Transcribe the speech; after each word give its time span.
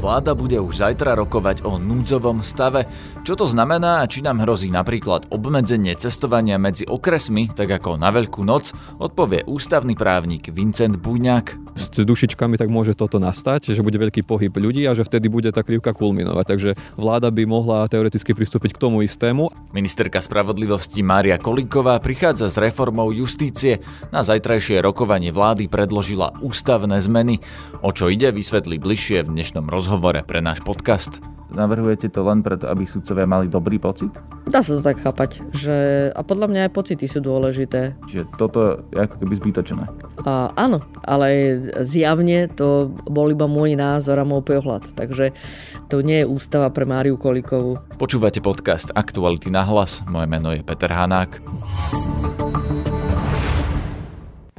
Vláda 0.00 0.32
bude 0.32 0.56
už 0.56 0.80
zajtra 0.80 1.12
rokovať 1.12 1.60
o 1.60 1.76
núdzovom 1.76 2.40
stave. 2.40 2.88
Čo 3.20 3.36
to 3.36 3.44
znamená 3.44 4.00
a 4.00 4.08
či 4.08 4.24
nám 4.24 4.40
hrozí 4.40 4.72
napríklad 4.72 5.28
obmedzenie 5.28 5.92
cestovania 5.92 6.56
medzi 6.56 6.88
okresmi, 6.88 7.52
tak 7.52 7.68
ako 7.68 8.00
na 8.00 8.08
Veľkú 8.08 8.40
noc, 8.40 8.72
odpovie 8.96 9.44
ústavný 9.44 9.92
právnik 9.92 10.48
Vincent 10.48 10.96
Bujňák 10.96 11.76
s 11.76 12.00
dušičkami, 12.00 12.56
tak 12.56 12.72
môže 12.72 12.96
toto 12.96 13.20
nastať, 13.20 13.76
že 13.76 13.84
bude 13.84 14.00
veľký 14.00 14.24
pohyb 14.24 14.48
ľudí 14.48 14.88
a 14.88 14.96
že 14.96 15.04
vtedy 15.04 15.28
bude 15.28 15.52
tá 15.52 15.60
krivka 15.60 15.92
kulminovať. 15.92 16.44
Takže 16.48 16.70
vláda 16.96 17.28
by 17.28 17.44
mohla 17.44 17.84
teoreticky 17.84 18.32
pristúpiť 18.32 18.80
k 18.80 18.80
tomu 18.80 19.04
istému. 19.04 19.52
Ministerka 19.76 20.24
spravodlivosti 20.24 21.04
Mária 21.04 21.36
Kolíková 21.36 22.00
prichádza 22.00 22.48
s 22.48 22.56
reformou 22.56 23.12
justície. 23.12 23.84
Na 24.08 24.24
zajtrajšie 24.24 24.80
rokovanie 24.80 25.28
vlády 25.28 25.68
predložila 25.68 26.40
ústavné 26.40 27.04
zmeny. 27.04 27.44
O 27.84 27.92
čo 27.92 28.08
ide, 28.08 28.32
vysvetlí 28.32 28.80
bližšie 28.80 29.28
v 29.28 29.36
dnešnom 29.36 29.68
rozhovore 29.68 29.89
pre 30.22 30.38
náš 30.38 30.62
podcast. 30.62 31.18
Navrhujete 31.50 32.06
to 32.14 32.22
len 32.22 32.46
preto, 32.46 32.70
aby 32.70 32.86
sudcovia 32.86 33.26
mali 33.26 33.50
dobrý 33.50 33.82
pocit? 33.82 34.14
Dá 34.46 34.62
sa 34.62 34.78
to 34.78 34.82
tak 34.86 35.02
chápať. 35.02 35.42
Že... 35.50 35.76
A 36.14 36.20
podľa 36.22 36.46
mňa 36.46 36.60
aj 36.70 36.72
pocity 36.74 37.10
sú 37.10 37.18
dôležité. 37.18 37.98
Čiže 38.06 38.30
toto 38.38 38.86
je 38.94 39.02
ako 39.02 39.18
keby 39.18 39.34
zbytočné. 39.34 39.82
A, 40.22 40.54
áno, 40.54 40.78
ale 41.02 41.58
zjavne 41.82 42.46
to 42.54 42.94
bol 43.10 43.26
iba 43.34 43.50
môj 43.50 43.74
názor 43.74 44.22
a 44.22 44.24
môj 44.26 44.46
pohľad. 44.46 44.94
Takže 44.94 45.34
to 45.90 46.06
nie 46.06 46.22
je 46.22 46.30
ústava 46.30 46.70
pre 46.70 46.86
Máriu 46.86 47.18
Kolikovú. 47.18 47.82
Počúvate 47.98 48.38
podcast 48.38 48.94
Aktuality 48.94 49.50
na 49.50 49.66
hlas. 49.66 50.06
Moje 50.06 50.30
meno 50.30 50.54
je 50.54 50.62
Peter 50.62 50.94
Hanák. 50.94 51.42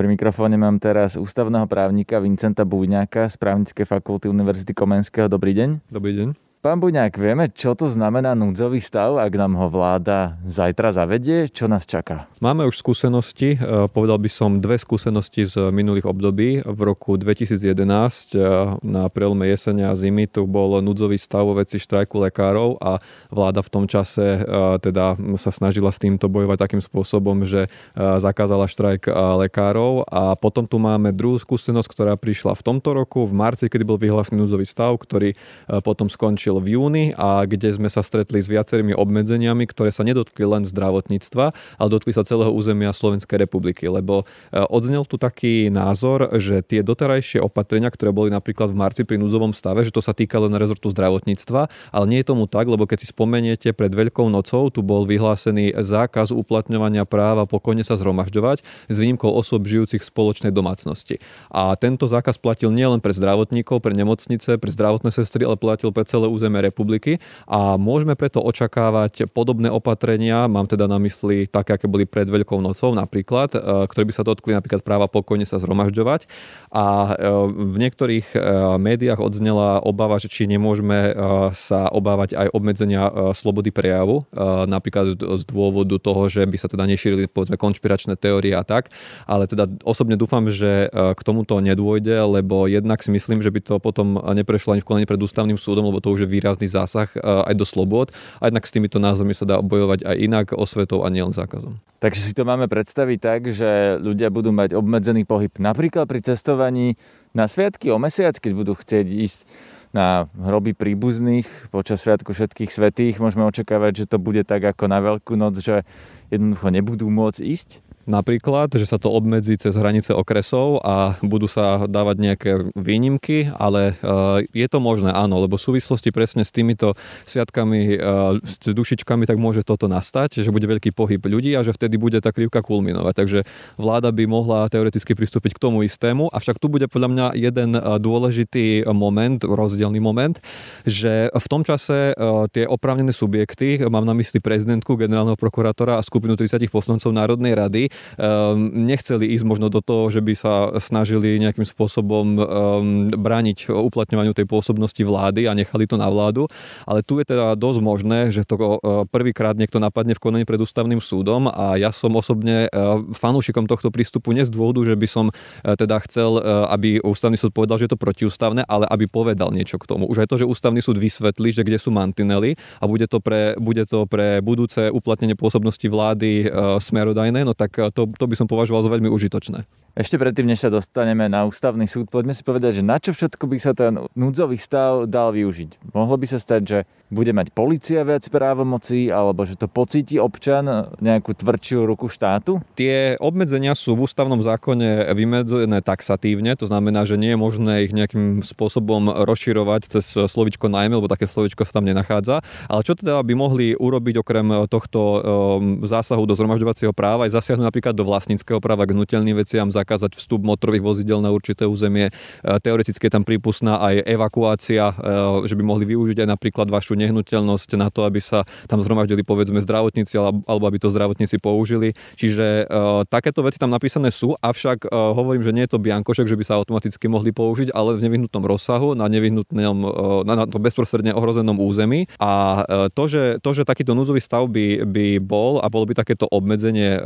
Pri 0.02 0.10
mikrofóne 0.10 0.58
mám 0.58 0.82
teraz 0.82 1.14
ústavného 1.14 1.70
právnika 1.70 2.18
Vincenta 2.18 2.66
Búňáka 2.66 3.30
z 3.30 3.38
právnickej 3.38 3.86
fakulty 3.86 4.34
Univerzity 4.34 4.74
Komenského. 4.74 5.30
Dobrý 5.30 5.54
deň. 5.54 5.94
Dobrý 5.94 6.18
deň. 6.18 6.51
Pán 6.62 6.78
Buňák, 6.78 7.18
vieme, 7.18 7.50
čo 7.50 7.74
to 7.74 7.90
znamená 7.90 8.38
núdzový 8.38 8.86
stav, 8.86 9.18
ak 9.18 9.34
nám 9.34 9.58
ho 9.58 9.66
vláda 9.66 10.38
zajtra 10.46 10.94
zavedie? 10.94 11.50
Čo 11.50 11.66
nás 11.66 11.90
čaká? 11.90 12.30
Máme 12.38 12.70
už 12.70 12.78
skúsenosti, 12.78 13.58
e, 13.58 13.90
povedal 13.90 14.22
by 14.22 14.30
som 14.30 14.62
dve 14.62 14.78
skúsenosti 14.78 15.42
z 15.42 15.74
minulých 15.74 16.06
období. 16.06 16.62
V 16.62 16.80
roku 16.86 17.18
2011 17.18 17.66
e, 17.66 18.46
na 18.78 19.10
prelome 19.10 19.50
jesenia 19.50 19.90
a 19.90 19.98
zimy 19.98 20.30
tu 20.30 20.46
bol 20.46 20.86
núdzový 20.86 21.18
stav 21.18 21.50
vo 21.50 21.58
veci 21.58 21.82
štrajku 21.82 22.30
lekárov 22.30 22.78
a 22.78 23.02
vláda 23.34 23.66
v 23.66 23.70
tom 23.74 23.90
čase 23.90 24.22
e, 24.22 24.40
teda 24.86 25.18
sa 25.42 25.50
snažila 25.50 25.90
s 25.90 25.98
týmto 25.98 26.30
bojovať 26.30 26.62
takým 26.62 26.82
spôsobom, 26.86 27.42
že 27.42 27.74
zakázala 27.98 28.70
štrajk 28.70 29.10
lekárov 29.50 30.06
a 30.06 30.38
potom 30.38 30.70
tu 30.70 30.78
máme 30.78 31.10
druhú 31.10 31.42
skúsenosť, 31.42 31.90
ktorá 31.90 32.14
prišla 32.22 32.54
v 32.54 32.62
tomto 32.62 32.94
roku, 32.94 33.26
v 33.26 33.34
marci, 33.34 33.66
kedy 33.66 33.82
bol 33.82 33.98
vyhlásený 33.98 34.46
núdzový 34.46 34.70
stav, 34.70 34.94
ktorý 35.02 35.34
potom 35.82 36.06
skončil 36.06 36.51
skončil 36.52 36.60
v 36.60 36.68
júni 36.76 37.06
a 37.16 37.48
kde 37.48 37.72
sme 37.72 37.88
sa 37.88 38.04
stretli 38.04 38.44
s 38.44 38.52
viacerými 38.52 38.92
obmedzeniami, 38.92 39.64
ktoré 39.72 39.96
sa 39.96 40.04
nedotkli 40.04 40.44
len 40.44 40.68
zdravotníctva, 40.68 41.46
ale 41.80 41.90
dotkli 41.90 42.12
sa 42.12 42.28
celého 42.28 42.52
územia 42.52 42.92
Slovenskej 42.92 43.40
republiky. 43.40 43.88
Lebo 43.88 44.28
e, 44.52 44.60
odznel 44.68 45.08
tu 45.08 45.16
taký 45.16 45.72
názor, 45.72 46.36
že 46.36 46.60
tie 46.60 46.84
doterajšie 46.84 47.40
opatrenia, 47.40 47.88
ktoré 47.88 48.12
boli 48.12 48.30
napríklad 48.34 48.76
v 48.76 48.80
marci 48.80 49.02
pri 49.08 49.16
núdzovom 49.16 49.56
stave, 49.56 49.88
že 49.88 49.96
to 49.96 50.04
sa 50.04 50.12
týka 50.12 50.36
len 50.44 50.52
rezortu 50.60 50.92
zdravotníctva, 50.92 51.72
ale 51.96 52.06
nie 52.12 52.20
je 52.20 52.28
tomu 52.28 52.52
tak, 52.52 52.68
lebo 52.68 52.84
keď 52.84 53.08
si 53.08 53.08
spomeniete, 53.10 53.72
pred 53.72 53.94
Veľkou 53.94 54.28
nocou 54.28 54.68
tu 54.74 54.84
bol 54.84 55.08
vyhlásený 55.08 55.78
zákaz 55.78 56.34
uplatňovania 56.34 57.08
práva 57.08 57.46
pokojne 57.46 57.86
sa 57.86 57.96
zhromažďovať 57.96 58.66
s 58.90 58.96
výnimkou 58.98 59.30
osôb 59.30 59.68
žijúcich 59.70 60.02
v 60.02 60.10
spoločnej 60.10 60.52
domácnosti. 60.52 61.22
A 61.54 61.78
tento 61.78 62.10
zákaz 62.10 62.42
platil 62.42 62.74
nielen 62.74 63.04
pre 63.04 63.14
zdravotníkov, 63.14 63.84
pre 63.84 63.94
nemocnice, 63.94 64.58
pre 64.58 64.72
zdravotné 64.74 65.14
sestry, 65.14 65.46
ale 65.46 65.60
platil 65.62 65.94
pre 65.94 66.02
celé 66.10 66.26
územie 66.26 66.41
územie 66.42 66.66
republiky 66.66 67.22
a 67.46 67.78
môžeme 67.78 68.18
preto 68.18 68.42
očakávať 68.42 69.30
podobné 69.30 69.70
opatrenia, 69.70 70.50
mám 70.50 70.66
teda 70.66 70.90
na 70.90 70.98
mysli 70.98 71.46
také, 71.46 71.78
aké 71.78 71.86
boli 71.86 72.10
pred 72.10 72.26
Veľkou 72.26 72.58
nocou 72.58 72.98
napríklad, 72.98 73.54
e, 73.54 73.60
ktoré 73.86 74.10
by 74.10 74.14
sa 74.18 74.26
dotkli 74.26 74.58
napríklad 74.58 74.82
práva 74.82 75.06
pokojne 75.06 75.46
sa 75.46 75.62
zhromažďovať. 75.62 76.26
A 76.74 77.14
e, 77.14 77.30
v 77.54 77.78
niektorých 77.78 78.34
e, 78.34 78.38
médiách 78.82 79.22
odznela 79.22 79.84
obava, 79.86 80.18
že 80.18 80.34
či 80.34 80.50
nemôžeme 80.50 81.14
sa 81.52 81.92
obávať 81.92 82.34
aj 82.34 82.48
obmedzenia 82.56 83.34
slobody 83.36 83.70
prejavu, 83.70 84.24
napríklad 84.66 85.20
z 85.20 85.44
dôvodu 85.46 86.00
toho, 86.00 86.32
že 86.32 86.48
by 86.48 86.58
sa 86.58 86.72
teda 86.72 86.88
nešírili 86.88 87.28
povedzme 87.28 87.60
konšpiračné 87.60 88.16
teórie 88.16 88.56
a 88.56 88.64
tak, 88.64 88.90
ale 89.28 89.46
teda 89.46 89.68
osobne 89.84 90.16
dúfam, 90.16 90.48
že 90.48 90.88
k 90.90 91.22
tomuto 91.22 91.60
nedôjde, 91.60 92.16
lebo 92.40 92.66
jednak 92.66 93.04
si 93.04 93.12
myslím, 93.12 93.44
že 93.44 93.52
by 93.52 93.60
to 93.60 93.76
potom 93.84 94.16
neprešlo 94.18 94.74
ani 94.74 94.82
v 94.82 94.88
konaní 94.88 95.06
pred 95.06 95.20
ústavným 95.20 95.60
súdom, 95.60 95.92
lebo 95.92 96.00
to 96.00 96.16
už 96.16 96.26
je 96.26 96.31
výrazný 96.32 96.72
zásah 96.72 97.12
e, 97.12 97.20
aj 97.20 97.56
do 97.60 97.68
slobod 97.68 98.16
a 98.40 98.48
jednak 98.48 98.64
s 98.64 98.72
týmito 98.72 99.04
názormi 99.04 99.36
sa 99.36 99.44
dá 99.44 99.60
bojovať 99.60 100.08
aj 100.08 100.16
inak 100.16 100.48
osvetou 100.56 101.04
a 101.04 101.12
nielen 101.12 101.36
zákazom. 101.36 101.76
Takže 102.00 102.22
si 102.24 102.34
to 102.34 102.48
máme 102.48 102.72
predstaviť 102.72 103.20
tak, 103.20 103.42
že 103.52 104.00
ľudia 104.00 104.32
budú 104.32 104.50
mať 104.56 104.74
obmedzený 104.74 105.28
pohyb 105.28 105.52
napríklad 105.60 106.08
pri 106.08 106.24
cestovaní 106.24 106.96
na 107.36 107.46
sviatky 107.46 107.92
o 107.92 108.00
mesiac, 108.00 108.34
keď 108.40 108.52
budú 108.56 108.74
chcieť 108.74 109.06
ísť 109.06 109.40
na 109.92 110.32
hroby 110.40 110.72
príbuzných 110.72 111.68
počas 111.70 112.04
Sviatku 112.04 112.32
všetkých 112.32 112.72
svetých. 112.72 113.20
Môžeme 113.20 113.44
očakávať, 113.44 114.04
že 114.04 114.06
to 114.08 114.18
bude 114.24 114.48
tak 114.48 114.64
ako 114.64 114.88
na 114.88 115.04
Veľkú 115.04 115.36
noc, 115.36 115.60
že 115.60 115.84
jednoducho 116.32 116.72
nebudú 116.72 117.12
môcť 117.12 117.44
ísť? 117.44 117.70
Napríklad, 118.10 118.74
že 118.74 118.90
sa 118.90 118.98
to 118.98 119.14
obmedzí 119.14 119.54
cez 119.62 119.78
hranice 119.78 120.10
okresov 120.18 120.82
a 120.82 121.22
budú 121.22 121.46
sa 121.46 121.86
dávať 121.86 122.16
nejaké 122.18 122.52
výnimky, 122.74 123.54
ale 123.54 123.94
e, 124.02 124.50
je 124.58 124.66
to 124.66 124.82
možné, 124.82 125.14
áno, 125.14 125.38
lebo 125.38 125.62
v 125.62 125.66
súvislosti 125.70 126.10
presne 126.10 126.42
s 126.42 126.50
týmito 126.50 126.98
sviatkami, 127.30 127.82
e, 127.94 127.98
s 128.42 128.74
dušičkami, 128.74 129.30
tak 129.30 129.38
môže 129.38 129.62
toto 129.62 129.86
nastať, 129.86 130.42
že 130.42 130.50
bude 130.50 130.66
veľký 130.66 130.98
pohyb 130.98 131.22
ľudí 131.22 131.54
a 131.54 131.62
že 131.62 131.78
vtedy 131.78 132.02
bude 132.02 132.18
tá 132.18 132.34
krivka 132.34 132.66
kulminovať. 132.66 133.14
Takže 133.14 133.40
vláda 133.78 134.10
by 134.10 134.24
mohla 134.26 134.66
teoreticky 134.66 135.14
pristúpiť 135.14 135.54
k 135.54 135.62
tomu 135.62 135.86
istému, 135.86 136.34
avšak 136.34 136.58
tu 136.58 136.74
bude 136.74 136.90
podľa 136.90 137.10
mňa 137.14 137.26
jeden 137.38 137.78
e, 137.78 137.82
dôležitý 138.02 138.90
moment, 138.90 139.38
rozdielný 139.46 140.02
moment, 140.02 140.42
že 140.90 141.30
v 141.30 141.48
tom 141.48 141.62
čase 141.62 142.18
tie 142.56 142.66
oprávnené 142.66 143.14
subjekty, 143.14 143.84
mám 143.86 144.08
na 144.08 144.18
mysli 144.18 144.42
prezidentku, 144.42 144.98
generálneho 144.98 145.38
prokurátora 145.38 146.00
a 146.00 146.06
skupinu 146.06 146.34
30 146.34 146.66
poslancov 146.72 147.14
Národnej 147.14 147.54
rady, 147.54 147.91
nechceli 148.72 149.32
ísť 149.36 149.46
možno 149.48 149.68
do 149.68 149.82
toho, 149.82 150.14
že 150.14 150.22
by 150.22 150.34
sa 150.38 150.54
snažili 150.78 151.42
nejakým 151.42 151.66
spôsobom 151.66 152.26
um, 152.38 152.40
brániť 153.10 153.72
uplatňovaniu 153.72 154.32
tej 154.36 154.46
pôsobnosti 154.46 155.02
vlády 155.02 155.50
a 155.50 155.58
nechali 155.58 155.90
to 155.90 155.98
na 155.98 156.08
vládu. 156.08 156.48
Ale 156.86 157.02
tu 157.02 157.18
je 157.18 157.26
teda 157.26 157.58
dosť 157.58 157.80
možné, 157.82 158.20
že 158.30 158.46
to 158.46 158.56
uh, 158.56 159.04
prvýkrát 159.10 159.58
niekto 159.58 159.82
napadne 159.82 160.14
v 160.14 160.22
konaní 160.22 160.46
pred 160.46 160.62
ústavným 160.62 161.02
súdom 161.02 161.50
a 161.50 161.76
ja 161.76 161.90
som 161.90 162.14
osobne 162.14 162.70
uh, 162.70 163.02
fanúšikom 163.18 163.66
tohto 163.66 163.90
prístupu 163.90 164.32
nie 164.32 164.46
z 164.46 164.54
dôvodu, 164.54 164.86
že 164.86 164.96
by 164.96 165.08
som 165.10 165.26
uh, 165.32 165.74
teda 165.74 165.98
chcel, 166.06 166.38
aby 166.70 167.02
ústavný 167.02 167.36
súd 167.36 167.52
povedal, 167.52 167.82
že 167.82 167.90
je 167.90 167.94
to 167.98 168.00
protiústavné, 168.00 168.62
ale 168.70 168.86
aby 168.88 169.10
povedal 169.10 169.50
niečo 169.50 169.82
k 169.82 169.90
tomu. 169.90 170.06
Už 170.06 170.22
aj 170.22 170.30
to, 170.30 170.38
že 170.38 170.46
ústavný 170.46 170.78
súd 170.78 171.02
vysvetlí, 171.02 171.50
že 171.50 171.66
kde 171.66 171.82
sú 171.82 171.90
mantinely 171.90 172.54
a 172.78 172.86
bude 172.86 173.10
to 173.10 173.18
pre, 173.18 173.58
bude 173.58 173.82
to 173.90 174.06
pre 174.06 174.40
budúce 174.46 174.94
uplatnenie 174.94 175.34
pôsobnosti 175.34 175.84
vlády 175.90 176.46
smerodajné, 176.78 177.42
no 177.42 177.58
tak 177.58 177.81
to, 177.90 178.06
to 178.14 178.26
by 178.30 178.36
som 178.38 178.46
považoval 178.46 178.86
za 178.86 178.92
veľmi 178.94 179.10
užitočné. 179.10 179.66
Ešte 179.92 180.16
predtým, 180.16 180.48
než 180.48 180.64
sa 180.64 180.72
dostaneme 180.72 181.28
na 181.28 181.44
ústavný 181.44 181.84
súd, 181.84 182.08
poďme 182.08 182.32
si 182.32 182.48
povedať, 182.48 182.80
že 182.80 182.84
na 182.84 182.96
čo 182.96 183.12
všetko 183.12 183.44
by 183.44 183.58
sa 183.60 183.76
ten 183.76 184.00
núdzový 184.16 184.56
stav 184.56 185.04
dal 185.04 185.36
využiť. 185.36 185.92
Mohlo 185.92 186.16
by 186.16 186.28
sa 186.32 186.40
stať, 186.40 186.62
že 186.64 186.80
bude 187.12 187.36
mať 187.36 187.52
policia 187.52 188.08
viac 188.08 188.24
právomocí, 188.32 189.12
alebo 189.12 189.44
že 189.44 189.60
to 189.60 189.68
pocíti 189.68 190.16
občan 190.16 190.96
nejakú 191.04 191.36
tvrdšiu 191.36 191.84
ruku 191.84 192.08
štátu? 192.08 192.64
Tie 192.80 193.20
obmedzenia 193.20 193.76
sú 193.76 194.00
v 194.00 194.08
ústavnom 194.08 194.40
zákone 194.40 195.12
vymedzené 195.12 195.84
taxatívne, 195.84 196.56
to 196.56 196.72
znamená, 196.72 197.04
že 197.04 197.20
nie 197.20 197.36
je 197.36 197.40
možné 197.44 197.74
ich 197.84 197.92
nejakým 197.92 198.40
spôsobom 198.40 199.12
rozširovať 199.28 200.00
cez 200.00 200.08
slovičko 200.08 200.72
najmä, 200.72 201.04
lebo 201.04 201.12
také 201.12 201.28
slovičko 201.28 201.68
sa 201.68 201.84
tam 201.84 201.84
nenachádza. 201.84 202.40
Ale 202.72 202.80
čo 202.88 202.96
teda 202.96 203.20
by 203.20 203.34
mohli 203.36 203.76
urobiť 203.76 204.24
okrem 204.24 204.72
tohto 204.72 205.00
um, 205.04 205.20
zásahu 205.84 206.24
do 206.24 206.32
zhromažďovacieho 206.40 206.96
práva, 206.96 207.28
aj 207.28 207.36
zasiahnuť 207.36 207.68
napríklad 207.68 207.92
do 207.92 208.08
vlastníckého 208.08 208.64
práva 208.64 208.88
k 208.88 208.96
hnutelným 208.96 209.36
veciam, 209.36 209.68
zakázať 209.82 210.16
vstup 210.16 210.46
motorových 210.46 210.86
vozidel 210.86 211.20
na 211.20 211.34
určité 211.34 211.66
územie. 211.66 212.10
E, 212.10 212.14
teoreticky 212.62 213.10
je 213.10 213.14
tam 213.14 213.26
prípustná 213.26 213.82
aj 213.82 214.06
evakuácia, 214.06 214.94
e, 214.94 214.96
že 215.50 215.58
by 215.58 215.64
mohli 215.66 215.90
využiť 215.90 216.22
aj 216.24 216.28
napríklad 216.30 216.68
vašu 216.70 216.94
nehnuteľnosť 216.96 217.70
na 217.76 217.90
to, 217.90 218.06
aby 218.06 218.22
sa 218.22 218.46
tam 218.70 218.80
zhromaždili 218.80 219.26
povedzme 219.26 219.58
zdravotníci 219.60 220.16
alebo 220.22 220.64
aby 220.70 220.78
to 220.78 220.94
zdravotníci 220.94 221.42
použili. 221.42 221.98
Čiže 222.16 222.70
e, 222.70 222.74
takéto 223.10 223.42
veci 223.42 223.58
tam 223.58 223.74
napísané 223.74 224.14
sú, 224.14 224.38
avšak 224.38 224.88
hovorím, 224.92 225.42
že 225.42 225.56
nie 225.56 225.64
je 225.66 225.72
to 225.74 225.84
biankošek, 225.84 226.30
že 226.30 226.38
by 226.38 226.44
sa 226.46 226.54
automaticky 226.60 227.10
mohli 227.10 227.34
použiť, 227.34 227.74
ale 227.74 227.98
v 227.98 228.06
nevyhnutnom 228.06 228.44
rozsahu, 228.46 228.94
na 228.94 229.08
nevyhnutnom, 229.10 229.78
na, 230.28 230.46
to 230.46 230.62
bezprostredne 230.62 231.16
ohrozenom 231.16 231.58
území. 231.58 232.06
A 232.20 232.64
to, 232.94 233.04
že, 233.08 233.40
to, 233.40 233.50
že 233.56 233.64
takýto 233.68 233.96
núdzový 233.96 234.20
stav 234.20 234.46
by, 234.52 234.84
by 234.86 235.08
bol 235.24 235.64
a 235.64 235.68
bolo 235.72 235.88
by 235.88 235.98
takéto 235.98 236.28
obmedzenie 236.28 237.00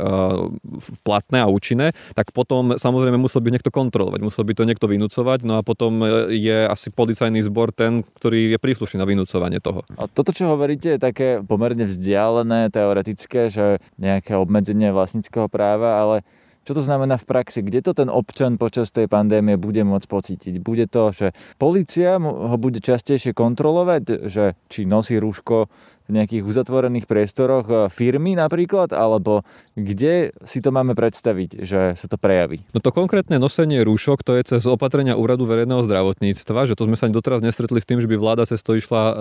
platné 1.06 1.38
a 1.40 1.48
účinné, 1.48 1.94
tak 2.12 2.34
potom 2.34 2.65
potom 2.66 2.82
samozrejme 2.82 3.18
musel 3.22 3.40
by 3.46 3.54
niekto 3.54 3.70
kontrolovať, 3.70 4.20
musel 4.26 4.42
by 4.42 4.52
to 4.58 4.66
niekto 4.66 4.86
vynúcovať, 4.90 5.38
no 5.46 5.54
a 5.58 5.62
potom 5.62 6.02
e, 6.02 6.34
je 6.34 6.66
asi 6.66 6.90
policajný 6.90 7.38
zbor 7.46 7.70
ten, 7.70 8.02
ktorý 8.02 8.50
je 8.54 8.58
príslušný 8.58 8.98
na 8.98 9.06
vynúcovanie 9.06 9.62
toho. 9.62 9.86
A 9.94 10.10
toto, 10.10 10.34
čo 10.34 10.50
hovoríte, 10.50 10.98
je 10.98 11.00
také 11.00 11.38
pomerne 11.46 11.86
vzdialené, 11.86 12.74
teoretické, 12.74 13.46
že 13.54 13.78
nejaké 14.02 14.34
obmedzenie 14.34 14.90
vlastníckého 14.90 15.46
práva, 15.46 16.02
ale 16.02 16.26
čo 16.66 16.74
to 16.74 16.82
znamená 16.82 17.14
v 17.14 17.30
praxi? 17.30 17.62
Kde 17.62 17.78
to 17.78 17.92
ten 17.94 18.10
občan 18.10 18.58
počas 18.58 18.90
tej 18.90 19.06
pandémie 19.06 19.54
bude 19.54 19.86
môcť 19.86 20.10
pocítiť? 20.10 20.58
Bude 20.58 20.90
to, 20.90 21.14
že 21.14 21.30
policia 21.62 22.18
ho 22.18 22.56
bude 22.58 22.82
častejšie 22.82 23.30
kontrolovať, 23.38 24.26
že 24.26 24.58
či 24.66 24.82
nosí 24.82 25.14
rúško 25.14 25.70
v 26.06 26.22
nejakých 26.22 26.42
uzatvorených 26.46 27.06
priestoroch 27.10 27.66
e, 27.66 27.74
firmy 27.90 28.38
napríklad, 28.38 28.94
alebo 28.94 29.42
kde 29.74 30.30
si 30.46 30.58
to 30.62 30.70
máme 30.70 30.94
predstaviť, 30.94 31.62
že 31.62 31.80
sa 31.98 32.06
to 32.06 32.16
prejaví? 32.16 32.62
No 32.70 32.78
to 32.80 32.94
konkrétne 32.94 33.36
nosenie 33.42 33.82
rúšok, 33.82 34.22
to 34.22 34.38
je 34.38 34.56
cez 34.56 34.62
opatrenia 34.66 35.18
Úradu 35.18 35.46
verejného 35.46 35.82
zdravotníctva, 35.82 36.70
že 36.70 36.74
to 36.78 36.86
sme 36.86 36.98
sa 36.98 37.10
doteraz 37.10 37.42
nestretli 37.42 37.78
s 37.82 37.88
tým, 37.88 38.02
že 38.02 38.10
by 38.10 38.16
vláda 38.18 38.46
cez 38.46 38.62
to 38.62 38.78
išla 38.78 39.02
uh, 39.02 39.14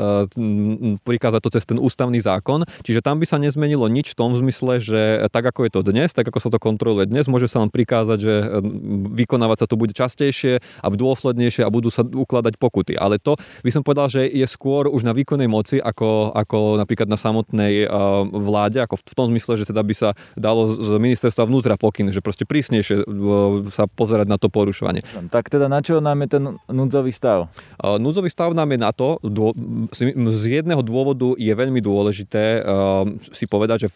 prikázať 1.02 1.42
to 1.42 1.50
cez 1.54 1.64
ten 1.66 1.78
ústavný 1.82 2.18
zákon, 2.22 2.66
čiže 2.86 3.02
tam 3.02 3.22
by 3.22 3.26
sa 3.30 3.38
nezmenilo 3.42 3.86
nič 3.90 4.14
v 4.14 4.18
tom 4.18 4.32
zmysle, 4.34 4.82
že 4.82 5.02
tak 5.30 5.46
ako 5.46 5.68
je 5.68 5.72
to 5.74 5.82
dnes, 5.86 6.10
tak 6.14 6.28
ako 6.30 6.40
sa 6.42 6.50
to 6.50 6.60
kontroluje 6.62 7.10
dnes, 7.10 7.30
môže 7.30 7.50
sa 7.50 7.62
len 7.62 7.70
prikázať, 7.70 8.18
že 8.18 8.34
e, 8.34 8.46
vykonávať 9.26 9.66
sa 9.66 9.68
to 9.70 9.76
bude 9.76 9.94
častejšie 9.94 10.60
a 10.60 10.88
dôslednejšie 10.90 11.62
a 11.68 11.70
budú 11.70 11.92
sa 11.92 12.02
ukladať 12.02 12.56
pokuty. 12.58 12.94
Ale 12.96 13.20
to 13.20 13.36
by 13.62 13.70
som 13.72 13.84
povedal, 13.84 14.08
že 14.08 14.26
je 14.26 14.48
skôr 14.48 14.88
už 14.88 15.04
na 15.04 15.12
výkonnej 15.12 15.52
moci 15.52 15.78
ako, 15.78 16.34
ako 16.34 16.75
napríklad 16.78 17.10
na 17.10 17.18
samotnej 17.20 17.88
vláde, 18.32 18.80
ako 18.84 19.00
v 19.02 19.16
tom 19.16 19.28
zmysle, 19.32 19.60
že 19.60 19.66
teda 19.68 19.82
by 19.82 19.96
sa 19.96 20.10
dalo 20.36 20.68
z 20.68 20.96
ministerstva 20.96 21.48
vnútra 21.48 21.76
pokyn, 21.76 22.12
že 22.12 22.20
proste 22.24 22.44
prísnejšie 22.44 23.08
sa 23.72 23.88
pozerať 23.90 24.28
na 24.30 24.38
to 24.40 24.48
porušovanie. 24.52 25.02
Tak 25.32 25.50
teda 25.50 25.68
na 25.72 25.80
čo 25.80 26.04
nám 26.04 26.22
je 26.26 26.30
ten 26.40 26.44
núdzový 26.70 27.12
stav? 27.12 27.50
Núdzový 27.82 28.30
stav 28.30 28.52
nám 28.54 28.72
je 28.72 28.80
na 28.80 28.92
to, 28.92 29.20
z 29.96 30.44
jedného 30.48 30.84
dôvodu 30.86 31.34
je 31.36 31.54
veľmi 31.56 31.80
dôležité 31.82 32.64
si 33.32 33.46
povedať, 33.48 33.88
že 33.88 33.90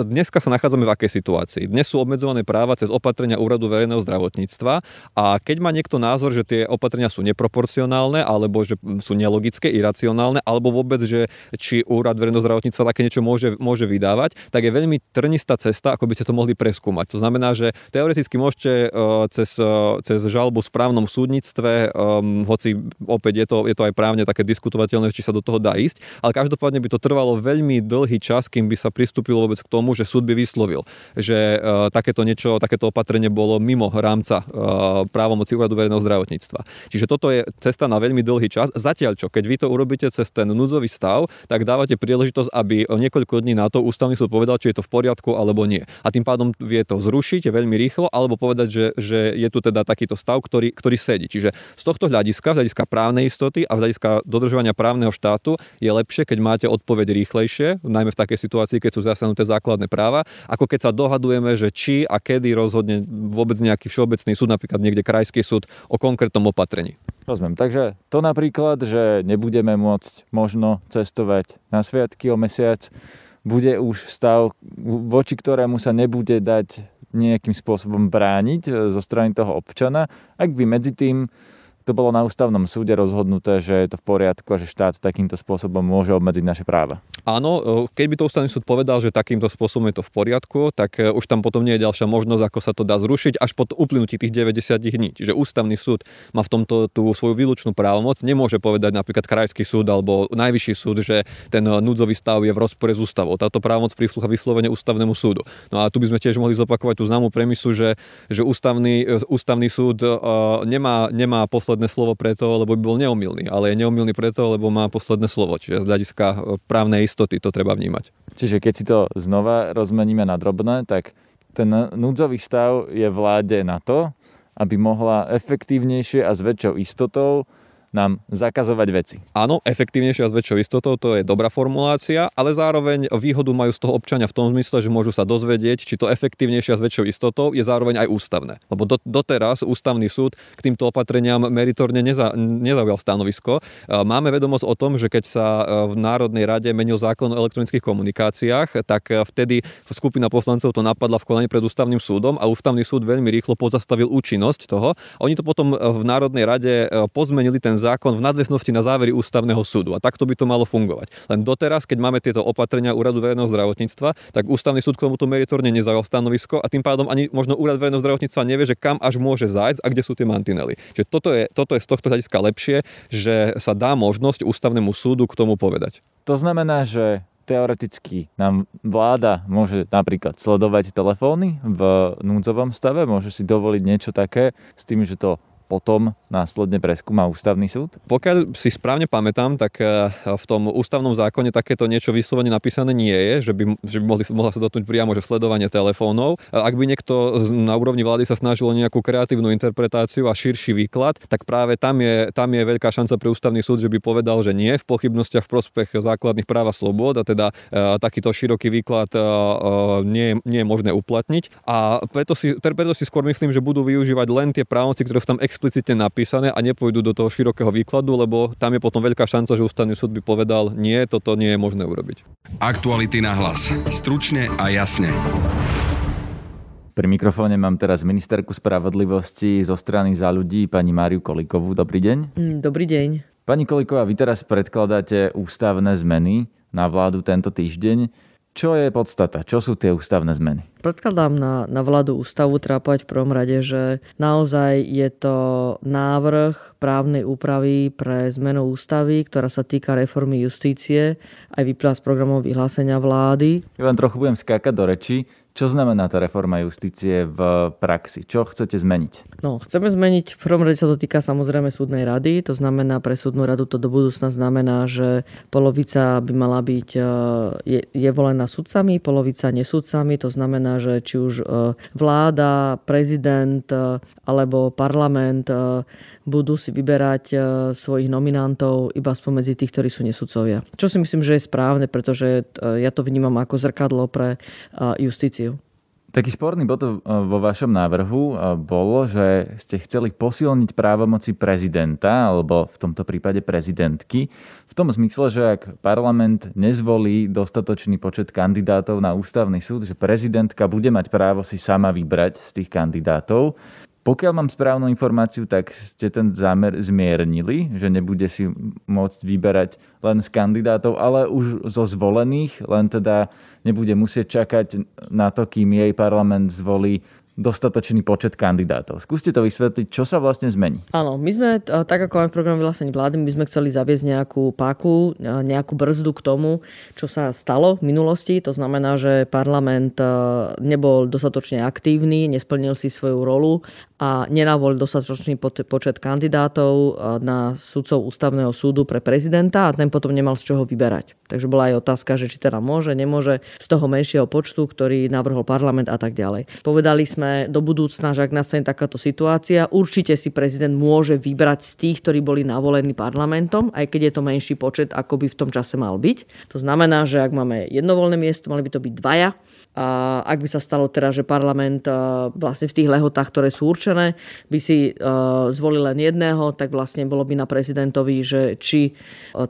dneska 0.00 0.38
sa 0.38 0.52
nachádzame 0.52 0.84
v 0.86 0.92
akej 0.92 1.10
situácii. 1.22 1.64
Dnes 1.68 1.88
sú 1.88 1.98
obmedzované 1.98 2.44
práva 2.44 2.76
cez 2.76 2.92
opatrenia 2.92 3.40
Úradu 3.40 3.66
verejného 3.68 4.00
zdravotníctva 4.04 4.84
a 5.16 5.24
keď 5.40 5.56
má 5.58 5.70
niekto 5.72 5.96
názor, 5.96 6.32
že 6.36 6.44
tie 6.44 6.62
opatrenia 6.68 7.08
sú 7.08 7.24
neproporcionálne 7.24 8.20
alebo 8.22 8.62
že 8.62 8.76
sú 9.00 9.14
nelogické, 9.16 9.70
iracionálne, 9.72 10.42
alebo 10.44 10.74
vôbec, 10.74 11.00
že 11.02 11.30
či 11.56 11.80
úrad 12.02 12.18
verejného 12.18 12.42
také 12.82 13.06
niečo 13.06 13.22
môže, 13.22 13.54
môže 13.62 13.86
vydávať, 13.86 14.34
tak 14.50 14.66
je 14.66 14.74
veľmi 14.74 14.98
trnistá 15.14 15.54
cesta, 15.54 15.94
ako 15.94 16.10
by 16.10 16.18
ste 16.18 16.26
to 16.26 16.34
mohli 16.34 16.58
preskúmať. 16.58 17.14
To 17.14 17.18
znamená, 17.22 17.54
že 17.54 17.70
teoreticky 17.94 18.34
môžete 18.36 18.90
uh, 18.90 19.30
cez, 19.30 19.54
uh, 19.62 20.02
cez 20.02 20.18
žalbu 20.26 20.60
v 20.60 20.66
správnom 20.66 21.06
súdnictve, 21.06 21.94
um, 21.94 22.42
hoci 22.44 22.74
opäť 23.06 23.34
je 23.44 23.46
to, 23.46 23.58
je 23.70 23.74
to 23.78 23.86
aj 23.86 23.92
právne 23.94 24.26
také 24.26 24.42
diskutovateľné, 24.42 25.14
či 25.14 25.22
sa 25.22 25.30
do 25.30 25.40
toho 25.40 25.62
dá 25.62 25.78
ísť, 25.78 26.02
ale 26.20 26.34
každopádne 26.34 26.82
by 26.82 26.88
to 26.90 26.98
trvalo 26.98 27.38
veľmi 27.38 27.78
dlhý 27.86 28.18
čas, 28.18 28.50
kým 28.50 28.66
by 28.66 28.74
sa 28.74 28.90
pristúpilo 28.90 29.46
vôbec 29.46 29.62
k 29.62 29.70
tomu, 29.70 29.94
že 29.94 30.02
súd 30.02 30.26
by 30.26 30.34
vyslovil, 30.34 30.82
že 31.14 31.56
takéto 31.94 32.26
niečo, 32.26 32.58
takéto 32.58 32.90
opatrenie 32.90 33.30
bolo 33.30 33.62
mimo 33.62 33.88
rámca 33.92 34.42
uh, 34.42 35.06
právomoci 35.06 35.54
úradu 35.54 35.78
verejného 35.78 36.02
zdravotníctva. 36.02 36.66
Čiže 36.90 37.06
toto 37.06 37.30
je 37.30 37.46
cesta 37.62 37.86
na 37.86 38.02
veľmi 38.02 38.24
dlhý 38.24 38.50
čas. 38.50 38.72
Zatiaľ 38.74 39.14
čo, 39.14 39.30
keď 39.30 39.44
vy 39.46 39.56
to 39.62 39.66
urobíte 39.70 40.08
cez 40.10 40.28
ten 40.34 40.50
núdzový 40.50 40.90
stav, 40.90 41.30
tak 41.46 41.62
dávate 41.62 41.91
máte 41.92 42.00
príležitosť, 42.00 42.48
aby 42.56 42.88
niekoľko 42.88 43.44
dní 43.44 43.52
na 43.52 43.68
to 43.68 43.84
ústavný 43.84 44.16
súd 44.16 44.32
povedal, 44.32 44.56
či 44.56 44.72
je 44.72 44.80
to 44.80 44.86
v 44.88 44.92
poriadku 44.96 45.36
alebo 45.36 45.68
nie. 45.68 45.84
A 46.00 46.08
tým 46.08 46.24
pádom 46.24 46.56
vie 46.56 46.80
to 46.88 46.96
zrušiť 46.96 47.52
veľmi 47.52 47.76
rýchlo, 47.76 48.08
alebo 48.08 48.40
povedať, 48.40 48.68
že, 48.72 48.84
že 48.96 49.18
je 49.36 49.48
tu 49.52 49.60
teda 49.60 49.84
takýto 49.84 50.16
stav, 50.16 50.40
ktorý, 50.40 50.72
ktorý 50.72 50.96
sedí. 50.96 51.28
Čiže 51.28 51.52
z 51.52 51.82
tohto 51.84 52.08
hľadiska, 52.08 52.56
z 52.56 52.64
hľadiska 52.64 52.88
právnej 52.88 53.28
istoty 53.28 53.68
a 53.68 53.76
z 53.76 53.80
hľadiska 53.84 54.24
dodržovania 54.24 54.72
právneho 54.72 55.12
štátu 55.12 55.60
je 55.84 55.92
lepšie, 55.92 56.24
keď 56.24 56.38
máte 56.40 56.66
odpoveď 56.70 57.12
rýchlejšie, 57.12 57.84
najmä 57.84 58.08
v 58.08 58.20
takej 58.24 58.38
situácii, 58.40 58.80
keď 58.80 58.92
sú 58.96 59.00
zasanuté 59.04 59.44
základné 59.44 59.92
práva, 59.92 60.24
ako 60.48 60.64
keď 60.64 60.88
sa 60.88 60.90
dohadujeme, 60.96 61.52
že 61.60 61.68
či 61.68 62.08
a 62.08 62.16
kedy 62.16 62.56
rozhodne 62.56 63.04
vôbec 63.04 63.60
nejaký 63.60 63.92
všeobecný 63.92 64.32
súd, 64.32 64.48
napríklad 64.48 64.80
niekde 64.80 65.04
krajský 65.04 65.44
súd, 65.44 65.68
o 65.92 66.00
konkrétnom 66.00 66.48
opatrení. 66.48 66.96
Rozumiem. 67.22 67.54
Takže 67.54 67.94
to 68.10 68.18
napríklad, 68.18 68.82
že 68.82 69.22
nebudeme 69.22 69.78
môcť 69.78 70.26
možno 70.34 70.82
cestovať 70.90 71.62
na 71.70 71.81
sviatky 71.82 72.30
o 72.30 72.38
mesiac, 72.38 72.88
bude 73.42 73.78
už 73.78 74.06
stav, 74.06 74.54
voči 74.86 75.34
ktorému 75.34 75.82
sa 75.82 75.90
nebude 75.90 76.38
dať 76.38 76.86
nejakým 77.12 77.52
spôsobom 77.52 78.08
brániť 78.08 78.62
e, 78.66 78.72
zo 78.88 79.00
strany 79.04 79.36
toho 79.36 79.60
občana, 79.60 80.08
ak 80.40 80.56
by 80.56 80.64
medzi 80.64 80.96
tým 80.96 81.28
to 81.82 81.92
bolo 81.92 82.14
na 82.14 82.22
ústavnom 82.22 82.64
súde 82.70 82.94
rozhodnuté, 82.94 83.58
že 83.58 83.74
je 83.84 83.88
to 83.90 83.96
v 83.98 84.04
poriadku 84.06 84.48
a 84.54 84.60
že 84.62 84.70
štát 84.70 85.02
takýmto 85.02 85.34
spôsobom 85.34 85.82
môže 85.82 86.14
obmedziť 86.14 86.44
naše 86.46 86.64
práva. 86.64 87.02
Áno, 87.26 87.86
e, 87.86 87.94
keď 87.94 88.06
by 88.06 88.14
to 88.18 88.26
ústavný 88.26 88.48
súd 88.50 88.62
povedal, 88.66 88.98
že 89.02 89.14
takýmto 89.14 89.46
spôsobom 89.46 89.90
je 89.90 89.98
to 89.98 90.04
v 90.06 90.10
poriadku, 90.10 90.70
tak 90.74 90.98
e, 90.98 91.10
už 91.10 91.26
tam 91.26 91.42
potom 91.42 91.62
nie 91.62 91.78
je 91.78 91.84
ďalšia 91.86 92.06
možnosť, 92.06 92.42
ako 92.46 92.58
sa 92.62 92.72
to 92.74 92.82
dá 92.82 92.98
zrušiť 92.98 93.38
až 93.38 93.54
po 93.54 93.66
uplynutí 93.66 94.18
tých 94.18 94.34
90 94.34 94.78
dní. 94.78 95.10
Čiže 95.14 95.34
ústavný 95.34 95.74
súd 95.78 96.06
má 96.34 96.42
v 96.42 96.50
tomto 96.50 96.90
tú 96.90 97.10
svoju 97.14 97.34
výlučnú 97.38 97.74
právomoc, 97.74 98.22
nemôže 98.26 98.58
povedať 98.62 98.94
napríklad 98.94 99.26
krajský 99.26 99.62
súd 99.62 99.86
alebo 99.90 100.26
najvyšší 100.34 100.74
súd, 100.74 101.02
že 101.02 101.26
ten 101.50 101.62
e, 101.66 101.78
núdzový 101.82 102.14
stav 102.14 102.42
je 102.42 102.50
v 102.54 102.58
rozpore 102.58 102.94
s 102.94 102.98
ústavou. 103.02 103.34
Táto 103.38 103.62
právomoc 103.62 103.94
príslucha 103.94 104.30
vyslovene 104.30 104.70
ústavnému 104.70 105.14
súdu. 105.14 105.42
No 105.74 105.82
a 105.82 105.90
tu 105.90 105.98
by 105.98 106.10
sme 106.10 106.18
tiež 106.18 106.38
mohli 106.38 106.54
zopakovať 106.54 107.02
tú 107.02 107.04
známu 107.06 107.34
premisu, 107.34 107.74
že, 107.74 107.94
že 108.30 108.42
ústavný, 108.42 109.22
ústavný 109.26 109.66
súd 109.70 110.02
nemá, 110.66 111.10
nemá 111.10 111.46
posledné 111.72 111.88
slovo 111.88 112.12
preto, 112.12 112.60
lebo 112.60 112.76
by 112.76 112.82
bol 112.84 113.00
neomilný, 113.00 113.48
ale 113.48 113.72
je 113.72 113.80
neomilný 113.80 114.12
preto, 114.12 114.52
lebo 114.52 114.68
má 114.68 114.92
posledné 114.92 115.24
slovo. 115.24 115.56
Čiže 115.56 115.80
z 115.80 115.88
hľadiska 115.88 116.26
právnej 116.68 117.08
istoty 117.08 117.40
to 117.40 117.48
treba 117.48 117.72
vnímať. 117.72 118.12
Čiže 118.36 118.60
keď 118.60 118.72
si 118.76 118.84
to 118.84 119.08
znova 119.16 119.72
rozmeníme 119.72 120.20
na 120.28 120.36
drobné, 120.36 120.84
tak 120.84 121.16
ten 121.56 121.72
núdzový 121.96 122.36
stav 122.36 122.92
je 122.92 123.08
vláde 123.08 123.64
na 123.64 123.80
to, 123.80 124.12
aby 124.52 124.76
mohla 124.76 125.32
efektívnejšie 125.32 126.20
a 126.20 126.36
s 126.36 126.44
väčšou 126.44 126.76
istotou 126.76 127.48
nám 127.92 128.24
zakazovať 128.32 128.88
veci. 128.90 129.16
Áno, 129.36 129.60
efektívnejšia 129.68 130.32
s 130.32 130.34
väčšou 130.34 130.58
istotou, 130.58 130.96
to 130.96 131.20
je 131.20 131.22
dobrá 131.22 131.52
formulácia, 131.52 132.32
ale 132.32 132.56
zároveň 132.56 133.12
výhodu 133.12 133.52
majú 133.52 133.70
z 133.70 133.80
toho 133.84 133.92
občania 133.92 134.24
v 134.24 134.34
tom 134.34 134.48
zmysle, 134.48 134.80
že 134.80 134.88
môžu 134.88 135.12
sa 135.12 135.28
dozvedieť, 135.28 135.84
či 135.84 136.00
to 136.00 136.08
efektívnejšia 136.08 136.80
s 136.80 136.82
väčšou 136.82 137.04
istotou 137.04 137.52
je 137.52 137.60
zároveň 137.60 138.00
aj 138.00 138.08
ústavné. 138.08 138.54
Lebo 138.72 138.88
do, 138.88 138.96
doteraz 139.04 139.60
ústavný 139.60 140.08
súd 140.08 140.34
k 140.56 140.60
týmto 140.64 140.88
opatreniam 140.88 141.44
meritorne 141.52 142.00
neza, 142.00 142.32
nezaujal 142.34 142.96
stanovisko. 142.96 143.60
E, 143.60 143.62
máme 143.92 144.32
vedomosť 144.32 144.64
o 144.64 144.74
tom, 144.74 144.96
že 144.96 145.12
keď 145.12 145.24
sa 145.28 145.46
e, 145.60 145.64
v 145.92 145.94
Národnej 146.00 146.48
rade 146.48 146.72
menil 146.72 146.96
zákon 146.96 147.28
o 147.28 147.36
elektronických 147.36 147.84
komunikáciách, 147.84 148.88
tak 148.88 149.12
e, 149.12 149.20
vtedy 149.28 149.60
skupina 149.92 150.32
poslancov 150.32 150.72
to 150.72 150.80
napadla 150.80 151.20
v 151.20 151.28
konaní 151.28 151.48
pred 151.52 151.60
ústavným 151.60 152.00
súdom 152.00 152.40
a 152.40 152.48
ústavný 152.48 152.80
súd 152.80 153.04
veľmi 153.04 153.28
rýchlo 153.28 153.52
pozastavil 153.52 154.08
účinnosť 154.08 154.64
toho. 154.64 154.96
Oni 155.20 155.36
to 155.36 155.44
potom 155.44 155.76
v 155.76 156.02
Národnej 156.08 156.48
rade 156.48 156.72
pozmenili 157.12 157.60
ten 157.60 157.76
zákon 157.82 158.14
v 158.14 158.22
nadväznosti 158.22 158.70
na 158.70 158.86
závery 158.86 159.10
ústavného 159.10 159.58
súdu. 159.66 159.92
A 159.92 159.98
takto 159.98 160.22
by 160.22 160.38
to 160.38 160.46
malo 160.46 160.62
fungovať. 160.62 161.10
Len 161.26 161.42
doteraz, 161.42 161.82
keď 161.82 161.98
máme 161.98 162.22
tieto 162.22 162.46
opatrenia 162.46 162.94
Úradu 162.94 163.18
verejného 163.18 163.50
zdravotníctva, 163.50 164.14
tak 164.30 164.44
ústavný 164.46 164.78
súd 164.78 164.94
k 164.94 165.10
tomuto 165.10 165.26
meritorne 165.26 165.74
nezaujal 165.74 166.06
stanovisko 166.06 166.62
a 166.62 166.70
tým 166.70 166.86
pádom 166.86 167.10
ani 167.10 167.26
možno 167.34 167.58
Úrad 167.58 167.82
verejného 167.82 167.98
zdravotníctva 167.98 168.46
nevie, 168.46 168.70
že 168.70 168.78
kam 168.78 169.02
až 169.02 169.18
môže 169.18 169.50
zájsť 169.50 169.82
a 169.82 169.86
kde 169.90 170.02
sú 170.06 170.14
tie 170.14 170.24
mantinely. 170.28 170.78
Čiže 170.94 171.06
toto 171.10 171.34
je, 171.34 171.50
toto 171.50 171.74
je 171.74 171.82
z 171.82 171.88
tohto 171.90 172.06
hľadiska 172.06 172.38
lepšie, 172.38 172.76
že 173.10 173.58
sa 173.58 173.74
dá 173.74 173.98
možnosť 173.98 174.46
ústavnému 174.46 174.94
súdu 174.94 175.26
k 175.26 175.34
tomu 175.34 175.58
povedať. 175.58 176.04
To 176.28 176.38
znamená, 176.38 176.86
že 176.86 177.26
teoreticky 177.44 178.30
nám 178.38 178.70
vláda 178.86 179.42
môže 179.50 179.90
napríklad 179.90 180.38
sledovať 180.38 180.94
telefóny 180.94 181.58
v 181.66 181.80
núdzovom 182.22 182.70
stave, 182.70 183.02
môže 183.04 183.34
si 183.34 183.42
dovoliť 183.42 183.82
niečo 183.82 184.10
také 184.14 184.54
s 184.78 184.86
tým, 184.86 185.02
že 185.02 185.18
to 185.18 185.42
potom 185.72 186.12
následne 186.28 186.76
preskúma 186.76 187.24
ústavný 187.24 187.64
súd? 187.64 187.96
Pokiaľ 188.04 188.52
si 188.52 188.68
správne 188.68 189.08
pamätám, 189.08 189.56
tak 189.56 189.80
eh, 189.80 190.12
v 190.12 190.44
tom 190.44 190.68
ústavnom 190.68 191.16
zákone 191.16 191.48
takéto 191.48 191.88
niečo 191.88 192.12
vyslovene 192.12 192.52
napísané 192.52 192.92
nie 192.92 193.16
je, 193.16 193.48
že 193.48 193.52
by, 193.56 193.64
že 193.80 193.96
by 193.96 194.04
mohli, 194.04 194.24
mohla 194.36 194.52
sa 194.52 194.60
dotknúť 194.60 194.84
priamo 194.84 195.16
že 195.16 195.24
sledovanie 195.24 195.72
telefónov. 195.72 196.36
Ak 196.52 196.76
by 196.76 196.84
niekto 196.84 197.40
na 197.48 197.72
úrovni 197.80 198.04
vlády 198.04 198.28
sa 198.28 198.36
snažil 198.36 198.68
o 198.68 198.76
nejakú 198.76 199.00
kreatívnu 199.00 199.48
interpretáciu 199.48 200.28
a 200.28 200.36
širší 200.36 200.76
výklad, 200.76 201.16
tak 201.30 201.48
práve 201.48 201.80
tam 201.80 202.04
je, 202.04 202.28
tam 202.36 202.52
je 202.52 202.62
veľká 202.68 202.92
šanca 202.92 203.16
pre 203.16 203.32
ústavný 203.32 203.64
súd, 203.64 203.80
že 203.80 203.88
by 203.88 204.02
povedal, 204.02 204.44
že 204.44 204.52
nie 204.52 204.76
v 204.76 204.84
pochybnostiach 204.84 205.48
v 205.48 205.52
prospech 205.52 205.88
základných 205.96 206.44
práv 206.44 206.68
a 206.68 206.74
slobod 206.74 207.16
a 207.16 207.24
teda 207.24 207.54
e, 207.70 207.96
takýto 208.02 208.34
široký 208.34 208.68
výklad 208.68 209.14
e, 209.14 209.20
nie, 210.04 210.36
nie 210.42 210.60
je 210.60 210.66
možné 210.66 210.90
uplatniť. 210.90 211.64
A 211.64 212.02
preto 212.10 212.34
si, 212.34 212.56
preto 212.58 212.92
si 212.92 213.04
skôr 213.06 213.22
myslím, 213.24 213.54
že 213.54 213.62
budú 213.62 213.86
využívať 213.86 214.28
len 214.28 214.48
tie 214.50 214.66
právomoci, 214.66 215.06
ktoré 215.06 215.22
v 215.22 215.28
tam 215.28 215.38
explicitne 215.62 216.02
napísané 216.02 216.50
a 216.50 216.58
nepôjdu 216.58 217.06
do 217.06 217.14
toho 217.14 217.30
širokého 217.30 217.70
výkladu, 217.70 218.18
lebo 218.18 218.50
tam 218.58 218.74
je 218.74 218.82
potom 218.82 218.98
veľká 218.98 219.30
šanca, 219.30 219.54
že 219.54 219.62
ústavný 219.62 219.94
súd 219.94 220.10
by 220.10 220.18
povedal, 220.18 220.74
nie, 220.74 220.98
toto 221.06 221.38
nie 221.38 221.54
je 221.54 221.58
možné 221.62 221.86
urobiť. 221.86 222.26
Aktuality 222.58 223.22
na 223.22 223.30
hlas. 223.38 223.70
Stručne 223.86 224.50
a 224.58 224.74
jasne. 224.74 225.14
Pri 226.98 227.06
mikrofóne 227.06 227.54
mám 227.54 227.78
teraz 227.78 228.02
ministerku 228.02 228.50
spravodlivosti 228.50 229.62
zo 229.62 229.78
strany 229.78 230.18
za 230.18 230.34
ľudí, 230.34 230.66
pani 230.66 230.90
Máriu 230.90 231.22
Kolikovú. 231.22 231.78
Dobrý 231.78 232.02
deň. 232.02 232.34
Mm, 232.34 232.58
dobrý 232.58 232.82
deň. 232.90 233.08
Pani 233.46 233.62
Koliková, 233.62 234.02
vy 234.02 234.18
teraz 234.18 234.42
predkladáte 234.42 235.30
ústavné 235.30 235.94
zmeny 235.94 236.50
na 236.74 236.90
vládu 236.90 237.22
tento 237.22 237.54
týždeň. 237.54 238.10
Čo 238.52 238.76
je 238.76 238.92
podstata? 238.92 239.40
Čo 239.48 239.64
sú 239.64 239.72
tie 239.80 239.96
ústavné 239.96 240.36
zmeny? 240.36 240.68
Predkladám 240.84 241.32
na, 241.32 241.64
na 241.64 241.80
vládu 241.80 242.20
ústavu, 242.20 242.60
povedať 242.60 243.08
v 243.08 243.10
prvom 243.14 243.32
rade, 243.32 243.64
že 243.64 244.04
naozaj 244.20 244.82
je 244.82 245.08
to 245.08 245.36
návrh 245.80 246.76
právnej 246.76 247.24
úpravy 247.24 247.88
pre 247.88 248.28
zmenu 248.28 248.68
ústavy, 248.68 249.24
ktorá 249.24 249.48
sa 249.48 249.64
týka 249.64 249.96
reformy 249.96 250.44
justície, 250.44 251.16
aj 251.56 251.62
vyplýva 251.64 251.96
z 251.96 252.02
programov 252.04 252.44
vyhlásenia 252.44 253.00
vlády. 253.00 253.64
Ja 253.80 253.88
vám 253.88 253.96
trochu 253.96 254.20
budem 254.20 254.36
skákať 254.36 254.74
do 254.76 254.84
reči. 254.84 255.16
Čo 255.52 255.68
znamená 255.68 256.08
tá 256.08 256.16
reforma 256.16 256.64
justície 256.64 257.28
v 257.28 257.68
praxi? 257.76 258.24
Čo 258.24 258.48
chcete 258.48 258.80
zmeniť? 258.80 259.44
No, 259.44 259.60
chceme 259.60 259.92
zmeniť, 259.92 260.32
v 260.32 260.40
prvom 260.40 260.64
rade 260.64 260.80
sa 260.80 260.88
to 260.88 260.96
týka 260.96 261.20
samozrejme 261.20 261.68
súdnej 261.68 262.08
rady, 262.08 262.40
to 262.40 262.56
znamená 262.56 263.04
pre 263.04 263.20
súdnu 263.20 263.44
radu 263.44 263.68
to 263.68 263.76
do 263.76 263.92
budúcna 263.92 264.32
znamená, 264.32 264.88
že 264.88 265.28
polovica 265.52 266.24
by 266.24 266.32
mala 266.32 266.64
byť, 266.64 266.88
e, 266.96 267.02
je, 267.68 267.80
je 267.84 268.10
volená 268.16 268.48
sudcami, 268.48 268.96
polovica 268.96 269.52
nesudcami, 269.52 270.16
to 270.16 270.32
znamená, 270.32 270.80
že 270.80 271.04
či 271.04 271.20
už 271.20 271.34
e, 271.40 271.44
vláda, 271.92 272.80
prezident 272.88 273.68
e, 273.68 274.00
alebo 274.24 274.72
parlament 274.72 275.52
budú 276.22 276.54
si 276.58 276.70
vyberať 276.70 277.34
svojich 277.74 278.08
nominantov 278.10 278.94
iba 278.94 279.12
spomedzi 279.14 279.58
tých, 279.58 279.72
ktorí 279.74 279.88
sú 279.90 280.06
nesudcovia. 280.06 280.62
Čo 280.76 280.86
si 280.90 280.98
myslím, 281.02 281.22
že 281.22 281.38
je 281.38 281.46
správne, 281.46 281.86
pretože 281.90 282.46
ja 282.58 282.90
to 282.94 283.02
vnímam 283.02 283.34
ako 283.38 283.58
zrkadlo 283.58 284.06
pre 284.06 284.38
justíciu 284.98 285.58
taký 286.12 286.28
sporný 286.28 286.68
bod 286.68 286.84
vo 287.08 287.38
vašom 287.40 287.72
návrhu 287.72 288.36
bolo, 288.68 289.08
že 289.08 289.56
ste 289.56 289.80
chceli 289.80 290.12
posilniť 290.12 290.76
právomoci 290.76 291.32
prezidenta, 291.32 292.28
alebo 292.28 292.68
v 292.68 292.76
tomto 292.76 293.00
prípade 293.08 293.40
prezidentky, 293.40 294.28
v 294.68 294.74
tom 294.76 294.92
zmysle, 294.92 295.32
že 295.32 295.42
ak 295.56 295.80
parlament 295.80 296.52
nezvolí 296.52 297.32
dostatočný 297.32 297.96
počet 297.96 298.28
kandidátov 298.28 299.00
na 299.00 299.16
ústavný 299.16 299.64
súd, 299.64 299.88
že 299.88 299.96
prezidentka 299.96 300.68
bude 300.68 300.92
mať 300.92 301.08
právo 301.08 301.40
si 301.40 301.56
sama 301.56 301.88
vybrať 301.88 302.44
z 302.44 302.60
tých 302.60 302.68
kandidátov. 302.68 303.56
Pokiaľ 304.02 304.32
mám 304.34 304.50
správnu 304.50 304.90
informáciu, 304.90 305.46
tak 305.46 305.70
ste 305.70 306.10
ten 306.10 306.34
zámer 306.34 306.74
zmiernili, 306.82 307.70
že 307.78 307.86
nebude 307.86 308.26
si 308.26 308.50
môcť 308.90 309.20
vyberať 309.22 309.70
len 310.02 310.18
z 310.18 310.26
kandidátov, 310.26 310.98
ale 310.98 311.30
už 311.30 311.70
zo 311.70 311.86
zvolených, 311.86 312.66
len 312.66 312.90
teda 312.90 313.30
nebude 313.62 313.94
musieť 313.94 314.42
čakať 314.42 314.82
na 315.06 315.30
to, 315.30 315.46
kým 315.46 315.70
jej 315.78 315.94
parlament 315.94 316.50
zvolí 316.50 316.98
dostatočný 317.32 318.04
počet 318.04 318.36
kandidátov. 318.36 319.00
Skúste 319.00 319.32
to 319.32 319.40
vysvetliť, 319.40 319.88
čo 319.88 320.04
sa 320.04 320.20
vlastne 320.20 320.52
zmení. 320.52 320.84
Áno, 320.92 321.16
my 321.16 321.30
sme, 321.32 321.48
tak 321.64 322.08
ako 322.08 322.24
aj 322.24 322.28
v 322.28 322.34
programe 322.36 322.60
vyhlásení 322.60 322.92
vlády, 322.92 323.16
my 323.16 323.32
sme 323.32 323.48
chceli 323.48 323.72
zaviesť 323.72 324.04
nejakú 324.04 324.52
páku, 324.52 325.16
nejakú 325.20 325.72
brzdu 325.72 326.12
k 326.12 326.20
tomu, 326.20 326.60
čo 326.92 327.08
sa 327.08 327.32
stalo 327.32 327.80
v 327.80 327.88
minulosti. 327.88 328.44
To 328.44 328.52
znamená, 328.52 329.00
že 329.00 329.24
parlament 329.24 329.96
nebol 330.60 331.08
dostatočne 331.08 331.64
aktívny, 331.64 332.28
nesplnil 332.28 332.76
si 332.76 332.92
svoju 332.92 333.24
rolu 333.24 333.64
a 333.96 334.26
nenavolil 334.28 334.76
dostatočný 334.76 335.40
počet 335.40 336.02
kandidátov 336.02 337.00
na 337.24 337.56
sudcov 337.56 338.02
ústavného 338.12 338.52
súdu 338.52 338.84
pre 338.84 339.00
prezidenta 339.00 339.70
a 339.70 339.74
ten 339.74 339.88
potom 339.88 340.12
nemal 340.12 340.36
z 340.36 340.52
čoho 340.52 340.68
vyberať. 340.68 341.16
Takže 341.32 341.48
bola 341.48 341.72
aj 341.72 341.80
otázka, 341.80 342.20
že 342.20 342.28
či 342.28 342.36
teda 342.36 342.60
môže, 342.60 342.92
nemôže 342.92 343.40
z 343.56 343.66
toho 343.70 343.88
menšieho 343.88 344.28
počtu, 344.28 344.68
ktorý 344.68 345.08
navrhol 345.08 345.48
parlament 345.48 345.88
a 345.88 345.96
tak 345.96 346.12
ďalej. 346.12 346.44
Povedali 346.60 347.08
sme, 347.08 347.21
sme 347.22 347.46
do 347.46 347.62
budúcna, 347.62 348.10
že 348.10 348.26
ak 348.26 348.34
nastane 348.34 348.66
takáto 348.66 348.98
situácia, 348.98 349.70
určite 349.70 350.18
si 350.18 350.34
prezident 350.34 350.74
môže 350.74 351.14
vybrať 351.14 351.62
z 351.62 351.72
tých, 351.78 352.02
ktorí 352.02 352.18
boli 352.18 352.42
navolení 352.42 352.98
parlamentom, 352.98 353.70
aj 353.70 353.86
keď 353.94 354.10
je 354.10 354.12
to 354.18 354.26
menší 354.26 354.54
počet, 354.58 354.90
ako 354.90 355.22
by 355.22 355.30
v 355.30 355.38
tom 355.38 355.54
čase 355.54 355.78
mal 355.78 356.02
byť. 356.02 356.50
To 356.50 356.58
znamená, 356.58 357.06
že 357.06 357.22
ak 357.22 357.30
máme 357.30 357.70
jednovolné 357.70 358.18
miesto, 358.18 358.50
mali 358.50 358.66
by 358.66 358.74
to 358.74 358.82
byť 358.82 358.94
dvaja. 358.98 359.38
A 359.72 360.20
ak 360.26 360.42
by 360.42 360.48
sa 360.50 360.58
stalo 360.58 360.90
teraz, 360.90 361.14
že 361.14 361.22
parlament 361.22 361.86
vlastne 362.34 362.66
v 362.66 362.76
tých 362.82 362.90
lehotách, 362.90 363.30
ktoré 363.30 363.54
sú 363.54 363.70
určené, 363.70 364.18
by 364.50 364.58
si 364.58 364.92
zvolil 365.54 365.86
len 365.86 366.02
jedného, 366.02 366.50
tak 366.58 366.74
vlastne 366.74 367.06
bolo 367.06 367.22
by 367.22 367.38
na 367.38 367.46
prezidentovi, 367.46 368.26
že 368.26 368.58
či 368.58 368.98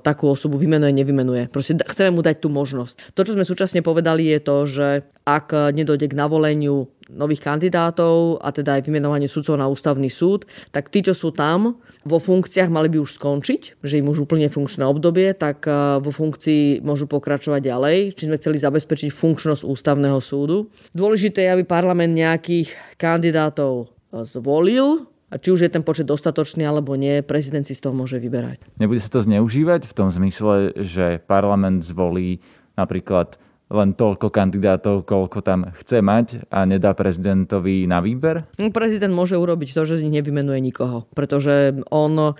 takú 0.05 0.29
osobu 0.29 0.61
vymenuje, 0.61 0.93
nevymenuje. 0.93 1.49
Proste 1.49 1.81
chceme 1.81 2.14
mu 2.14 2.21
dať 2.21 2.37
tú 2.45 2.52
možnosť. 2.52 3.17
To, 3.17 3.25
čo 3.25 3.33
sme 3.33 3.49
súčasne 3.49 3.81
povedali, 3.81 4.29
je 4.29 4.41
to, 4.45 4.57
že 4.69 4.88
ak 5.25 5.75
nedojde 5.75 6.07
k 6.11 6.19
navoleniu 6.19 6.93
nových 7.12 7.45
kandidátov 7.45 8.40
a 8.40 8.49
teda 8.50 8.81
aj 8.81 8.88
vymenovanie 8.88 9.28
sudcov 9.28 9.61
na 9.61 9.69
ústavný 9.69 10.09
súd, 10.09 10.49
tak 10.73 10.88
tí, 10.88 11.04
čo 11.04 11.12
sú 11.12 11.31
tam 11.31 11.76
vo 12.02 12.19
funkciách, 12.19 12.73
mali 12.73 12.90
by 12.90 12.99
už 12.99 13.14
skončiť, 13.21 13.78
že 13.85 13.99
im 14.00 14.11
už 14.11 14.26
úplne 14.26 14.50
funkčné 14.50 14.83
obdobie, 14.83 15.31
tak 15.38 15.62
e, 15.69 16.02
vo 16.02 16.11
funkcii 16.11 16.83
môžu 16.83 17.07
pokračovať 17.07 17.62
ďalej. 17.62 17.99
Či 18.19 18.26
sme 18.26 18.38
chceli 18.40 18.59
zabezpečiť 18.59 19.14
funkčnosť 19.14 19.62
ústavného 19.62 20.19
súdu. 20.19 20.66
Dôležité 20.90 21.47
je, 21.47 21.54
aby 21.54 21.64
parlament 21.69 22.11
nejakých 22.11 22.75
kandidátov 22.99 23.87
e, 24.11 24.26
zvolil, 24.26 25.07
a 25.33 25.40
či 25.40 25.49
už 25.49 25.64
je 25.64 25.73
ten 25.73 25.81
počet 25.81 26.04
dostatočný 26.04 26.61
alebo 26.61 26.92
nie, 26.92 27.25
prezident 27.25 27.64
si 27.64 27.73
z 27.73 27.88
toho 27.88 27.97
môže 27.97 28.21
vyberať. 28.21 28.61
Nebude 28.76 29.00
sa 29.00 29.09
to 29.09 29.25
zneužívať 29.25 29.88
v 29.88 29.97
tom 29.97 30.12
zmysle, 30.12 30.76
že 30.76 31.25
parlament 31.25 31.81
zvolí 31.81 32.45
napríklad 32.76 33.40
len 33.73 33.97
toľko 33.97 34.29
kandidátov, 34.29 35.09
koľko 35.09 35.41
tam 35.41 35.73
chce 35.81 36.05
mať 36.05 36.45
a 36.52 36.69
nedá 36.69 36.93
prezidentovi 36.93 37.88
na 37.88 38.05
výber? 38.05 38.45
No, 38.61 38.69
prezident 38.69 39.17
môže 39.17 39.41
urobiť 39.41 39.73
to, 39.73 39.88
že 39.88 39.99
z 39.99 40.05
nich 40.05 40.21
nevymenuje 40.21 40.61
nikoho, 40.61 41.09
pretože 41.17 41.81
on 41.88 42.37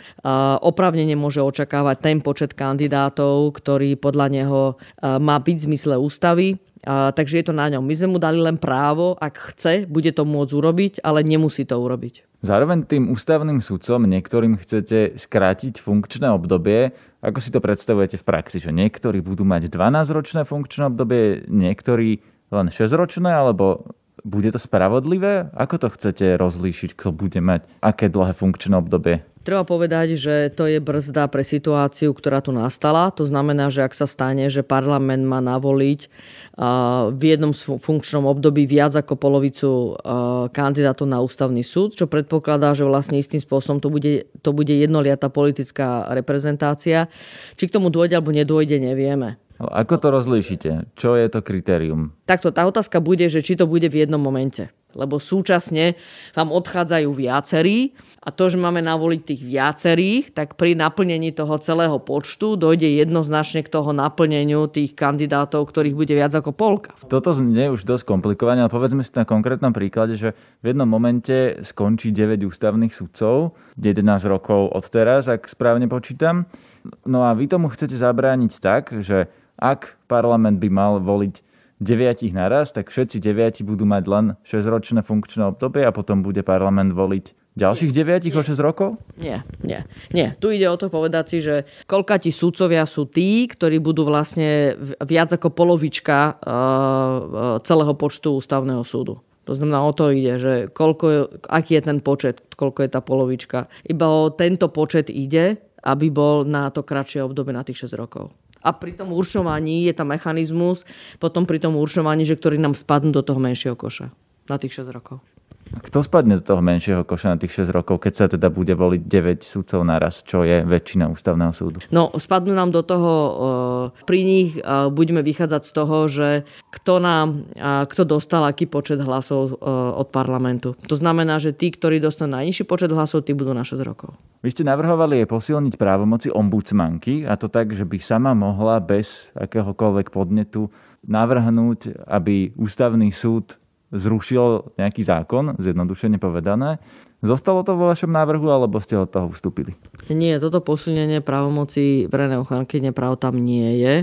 opravnene 0.60 1.16
môže 1.16 1.40
očakávať 1.40 1.96
ten 2.04 2.16
počet 2.20 2.52
kandidátov, 2.52 3.56
ktorý 3.56 3.96
podľa 3.96 4.26
neho 4.28 4.60
má 5.00 5.40
byť 5.40 5.56
v 5.56 5.66
zmysle 5.72 5.96
ústavy. 5.96 6.60
Takže 6.86 7.38
je 7.38 7.46
to 7.46 7.54
na 7.54 7.70
ňom. 7.70 7.86
My 7.86 7.94
sme 7.94 8.08
mu 8.14 8.18
dali 8.18 8.42
len 8.42 8.58
právo, 8.58 9.14
ak 9.22 9.54
chce, 9.54 9.86
bude 9.86 10.10
to 10.10 10.26
môcť 10.26 10.52
urobiť, 10.52 10.92
ale 11.06 11.22
nemusí 11.22 11.62
to 11.62 11.78
urobiť. 11.78 12.42
Zároveň 12.42 12.82
tým 12.90 13.14
ústavným 13.14 13.62
sudcom 13.62 14.02
niektorým 14.02 14.58
chcete 14.58 15.14
skrátiť 15.14 15.78
funkčné 15.78 16.26
obdobie. 16.34 16.90
Ako 17.22 17.38
si 17.38 17.54
to 17.54 17.62
predstavujete 17.62 18.18
v 18.18 18.26
praxi? 18.26 18.58
Že 18.58 18.74
niektorí 18.74 19.22
budú 19.22 19.46
mať 19.46 19.70
12-ročné 19.70 20.42
funkčné 20.42 20.90
obdobie, 20.90 21.46
niektorí 21.46 22.18
len 22.50 22.66
6-ročné, 22.66 23.30
alebo 23.30 23.94
bude 24.26 24.50
to 24.50 24.58
spravodlivé? 24.58 25.54
Ako 25.54 25.86
to 25.86 25.88
chcete 25.94 26.34
rozlíšiť, 26.34 26.98
kto 26.98 27.14
bude 27.14 27.38
mať 27.38 27.62
aké 27.78 28.10
dlhé 28.10 28.34
funkčné 28.34 28.74
obdobie? 28.74 29.22
Treba 29.42 29.66
povedať, 29.66 30.14
že 30.14 30.54
to 30.54 30.70
je 30.70 30.78
brzda 30.78 31.26
pre 31.26 31.42
situáciu, 31.42 32.14
ktorá 32.14 32.38
tu 32.38 32.54
nastala. 32.54 33.11
To 33.18 33.26
znamená, 33.26 33.75
že 33.75 33.82
ak 33.82 33.90
sa 33.90 34.06
stane, 34.06 34.46
že 34.46 34.62
parlament 34.62 35.26
má 35.26 35.42
navoliť 35.42 36.00
v 37.11 37.22
jednom 37.22 37.50
funkčnom 37.54 38.22
období 38.22 38.70
viac 38.70 38.94
ako 38.94 39.18
polovicu 39.18 39.99
kandidátov 40.54 41.11
na 41.11 41.18
ústavný 41.18 41.66
súd, 41.66 41.99
čo 41.99 42.06
predpokladá, 42.06 42.70
že 42.70 42.87
vlastne 42.87 43.18
istým 43.18 43.42
spôsobom 43.42 43.82
to 43.82 43.90
bude, 43.90 44.30
to 44.46 44.50
bude 44.54 44.70
jednoliatá 44.70 45.26
politická 45.26 46.06
reprezentácia. 46.14 47.11
Či 47.58 47.66
k 47.66 47.75
tomu 47.75 47.90
dôjde 47.90 48.14
alebo 48.14 48.30
nedôjde, 48.30 48.78
nevieme. 48.78 49.42
Ako 49.62 49.94
to 49.99 50.11
rozlíšite? 50.11 50.99
Čo 50.99 51.14
je 51.14 51.26
to 51.30 51.38
kritérium? 51.38 52.11
Takto, 52.26 52.50
tá 52.50 52.66
otázka 52.66 52.99
bude, 52.99 53.30
že 53.30 53.46
či 53.46 53.54
to 53.54 53.70
bude 53.70 53.87
v 53.87 54.06
jednom 54.06 54.18
momente 54.18 54.70
lebo 54.94 55.20
súčasne 55.20 55.96
vám 56.32 56.52
odchádzajú 56.52 57.08
viacerí 57.12 57.92
a 58.22 58.30
to, 58.30 58.49
že 58.49 58.61
máme 58.61 58.78
navoliť 58.84 59.20
tých 59.26 59.42
viacerých, 59.42 60.25
tak 60.30 60.54
pri 60.54 60.78
naplnení 60.78 61.34
toho 61.34 61.58
celého 61.58 61.99
počtu 61.99 62.54
dojde 62.54 62.87
jednoznačne 63.02 63.66
k 63.66 63.72
toho 63.72 63.90
naplneniu 63.90 64.70
tých 64.70 64.94
kandidátov, 64.94 65.68
ktorých 65.68 65.99
bude 65.99 66.14
viac 66.14 66.32
ako 66.32 66.54
polka. 66.54 66.94
Toto 67.11 67.34
znie 67.34 67.72
už 67.72 67.82
dosť 67.82 68.06
komplikované, 68.06 68.62
ale 68.62 68.70
povedzme 68.70 69.02
si 69.02 69.11
na 69.18 69.26
konkrétnom 69.26 69.75
príklade, 69.75 70.14
že 70.14 70.38
v 70.62 70.70
jednom 70.70 70.87
momente 70.87 71.58
skončí 71.66 72.14
9 72.14 72.46
ústavných 72.46 72.94
sudcov, 72.94 73.58
11 73.80 74.06
rokov 74.30 74.70
od 74.70 74.84
teraz, 74.87 75.26
ak 75.26 75.50
správne 75.50 75.90
počítam. 75.90 76.46
No 77.06 77.22
a 77.22 77.34
vy 77.34 77.46
tomu 77.46 77.70
chcete 77.70 77.94
zabrániť 77.94 78.52
tak, 78.58 78.90
že 79.02 79.30
ak 79.58 79.94
parlament 80.11 80.58
by 80.58 80.68
mal 80.70 80.99
voliť 80.99 81.51
deviatich 81.82 82.30
naraz, 82.30 82.70
tak 82.70 82.88
všetci 82.88 83.18
deviati 83.18 83.66
budú 83.66 83.82
mať 83.82 84.04
len 84.06 84.24
6-ročné 84.46 85.02
funkčné 85.02 85.50
obdobie 85.50 85.82
a 85.82 85.90
potom 85.90 86.22
bude 86.22 86.40
parlament 86.46 86.94
voliť 86.94 87.42
ďalších 87.52 87.92
deviatich 87.92 88.32
o 88.32 88.40
6 88.40 88.56
rokov? 88.64 88.96
Nie, 89.20 89.44
nie, 89.60 89.84
nie. 90.14 90.32
Tu 90.40 90.56
ide 90.56 90.70
o 90.72 90.80
to 90.80 90.88
povedať 90.88 91.24
si, 91.28 91.38
že 91.44 91.68
koľka 91.84 92.16
ti 92.22 92.32
súdcovia 92.32 92.88
sú 92.88 93.04
tí, 93.10 93.44
ktorí 93.44 93.76
budú 93.82 94.08
vlastne 94.08 94.78
viac 95.04 95.28
ako 95.34 95.52
polovička 95.52 96.40
uh, 96.40 97.60
celého 97.60 97.92
počtu 97.92 98.40
ústavného 98.40 98.80
súdu. 98.86 99.20
To 99.50 99.58
znamená, 99.58 99.82
o 99.82 99.90
to 99.90 100.14
ide, 100.14 100.38
že 100.38 100.54
koľko, 100.70 101.42
aký 101.50 101.76
je 101.76 101.82
ten 101.82 101.98
počet, 101.98 102.40
koľko 102.54 102.86
je 102.86 102.90
tá 102.94 103.02
polovička. 103.02 103.66
Iba 103.82 104.06
o 104.06 104.30
tento 104.30 104.70
počet 104.70 105.10
ide, 105.10 105.58
aby 105.82 106.14
bol 106.14 106.46
na 106.46 106.70
to 106.70 106.86
kratšie 106.86 107.26
obdobie 107.26 107.50
na 107.50 107.66
tých 107.66 107.90
6 107.90 107.98
rokov 107.98 108.30
a 108.62 108.71
pri 108.71 108.95
tom 108.95 109.11
určovaní 109.11 109.90
je 109.90 109.95
tam 109.95 110.14
mechanizmus, 110.14 110.87
potom 111.19 111.45
pri 111.45 111.59
tom 111.59 111.75
určovaní, 111.75 112.23
že 112.23 112.38
ktorý 112.38 112.62
nám 112.62 112.78
spadnú 112.78 113.11
do 113.11 113.23
toho 113.26 113.42
menšieho 113.42 113.75
koša. 113.75 114.14
na 114.50 114.59
tých 114.59 114.83
6 114.83 114.90
rokov. 114.90 115.23
Kto 115.72 116.04
spadne 116.04 116.36
do 116.36 116.44
toho 116.44 116.60
menšieho 116.60 117.08
koša 117.08 117.32
na 117.32 117.40
tých 117.40 117.64
6 117.64 117.72
rokov, 117.72 118.04
keď 118.04 118.12
sa 118.12 118.26
teda 118.28 118.52
bude 118.52 118.76
voliť 118.76 119.02
9 119.08 119.40
súdcov 119.40 119.80
naraz, 119.88 120.20
čo 120.20 120.44
je 120.44 120.60
väčšina 120.60 121.08
ústavného 121.08 121.52
súdu? 121.56 121.80
No, 121.88 122.12
spadnú 122.12 122.52
nám 122.52 122.68
do 122.74 122.84
toho, 122.84 123.12
pri 124.04 124.20
nich 124.20 124.60
budeme 124.92 125.24
vychádzať 125.24 125.62
z 125.64 125.72
toho, 125.72 125.96
že 126.10 126.28
kto, 126.68 127.00
nám, 127.00 127.48
kto 127.88 128.02
dostal 128.04 128.44
aký 128.44 128.68
počet 128.68 129.00
hlasov 129.00 129.56
od 129.96 130.08
parlamentu. 130.12 130.76
To 130.90 130.96
znamená, 130.98 131.40
že 131.40 131.56
tí, 131.56 131.72
ktorí 131.72 132.02
dostanú 132.02 132.36
najnižší 132.42 132.68
počet 132.68 132.92
hlasov, 132.92 133.24
tí 133.24 133.32
budú 133.32 133.56
na 133.56 133.64
6 133.64 133.80
rokov. 133.80 134.18
Vy 134.42 134.50
ste 134.50 134.66
navrhovali 134.66 135.22
je 135.22 135.30
posilniť 135.30 135.78
právomoci 135.78 136.28
ombudsmanky 136.34 137.22
a 137.22 137.38
to 137.38 137.46
tak, 137.46 137.70
že 137.70 137.86
by 137.86 138.02
sama 138.02 138.34
mohla 138.34 138.82
bez 138.82 139.30
akéhokoľvek 139.38 140.10
podnetu 140.10 140.66
navrhnúť, 141.06 142.02
aby 142.10 142.50
ústavný 142.58 143.14
súd 143.14 143.62
zrušil 143.92 144.75
nejaký 144.80 145.04
zákon, 145.04 145.54
zjednodušene 145.61 146.16
povedané. 146.16 146.80
Zostalo 147.22 147.62
to 147.62 147.78
vo 147.78 147.87
vašom 147.87 148.11
návrhu, 148.11 148.50
alebo 148.50 148.82
ste 148.82 148.99
od 148.99 149.06
toho 149.06 149.30
vstúpili? 149.30 149.78
Nie, 150.11 150.42
toto 150.42 150.58
posilnenie 150.58 151.22
právomoci 151.22 152.11
verejnej 152.11 152.42
ochranky 152.42 152.82
práv 152.90 153.22
tam 153.22 153.38
nie 153.38 153.78
je. 153.78 153.94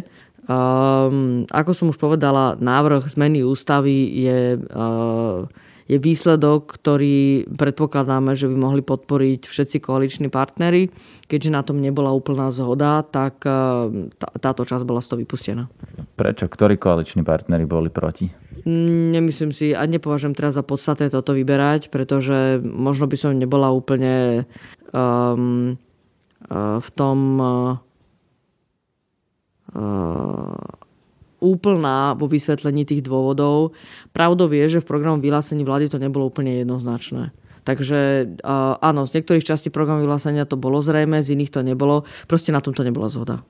Um, 0.50 1.44
ako 1.52 1.72
som 1.76 1.92
už 1.92 2.00
povedala, 2.00 2.56
návrh 2.58 3.12
zmeny 3.12 3.44
ústavy 3.44 4.08
je, 4.24 4.58
uh, 4.58 5.46
je 5.90 5.98
výsledok, 5.98 6.78
ktorý 6.78 7.50
predpokladáme, 7.50 8.38
že 8.38 8.46
by 8.46 8.54
mohli 8.54 8.86
podporiť 8.86 9.50
všetci 9.50 9.82
koaliční 9.82 10.30
partnery. 10.30 10.94
Keďže 11.26 11.50
na 11.50 11.66
tom 11.66 11.82
nebola 11.82 12.14
úplná 12.14 12.54
zhoda, 12.54 13.02
tak 13.02 13.42
uh, 13.42 13.90
táto 14.38 14.70
časť 14.70 14.86
bola 14.86 15.02
z 15.02 15.08
toho 15.10 15.20
vypustená. 15.26 15.66
Prečo? 16.14 16.46
Ktorí 16.46 16.78
koaliční 16.78 17.26
partnery 17.26 17.66
boli 17.66 17.90
proti? 17.90 18.30
Nemyslím 18.70 19.50
si 19.50 19.74
a 19.74 19.82
nepovažujem 19.90 20.38
teraz 20.38 20.62
za 20.62 20.64
podstatné 20.64 21.10
toto 21.10 21.34
vyberať, 21.34 21.90
pretože 21.90 22.62
možno 22.62 23.10
by 23.10 23.18
som 23.18 23.34
nebola 23.34 23.74
úplne 23.74 24.46
um, 24.94 25.74
uh, 26.54 26.78
v 26.78 26.90
tom 26.94 27.18
uh, 27.42 27.82
úplná 31.40 32.14
vo 32.16 32.28
vysvetlení 32.28 32.86
tých 32.86 33.04
dôvodov. 33.04 33.76
Pravdou 34.14 34.48
je, 34.52 34.78
že 34.78 34.84
v 34.84 34.90
programu 34.90 35.20
vyhlásení 35.24 35.64
vlády 35.64 35.92
to 35.92 35.98
nebolo 35.98 36.28
úplne 36.28 36.64
jednoznačné. 36.64 37.36
Takže 37.68 38.00
áno, 38.80 39.06
z 39.06 39.20
niektorých 39.20 39.46
častí 39.46 39.70
programu 39.70 40.02
vyhlásenia 40.08 40.48
to 40.48 40.56
bolo 40.56 40.80
zrejme, 40.80 41.20
z 41.22 41.36
iných 41.38 41.52
to 41.54 41.62
nebolo. 41.62 42.08
Proste 42.26 42.50
na 42.50 42.64
tom 42.64 42.74
to 42.74 42.82
nebola 42.82 43.12
zhoda. 43.12 43.44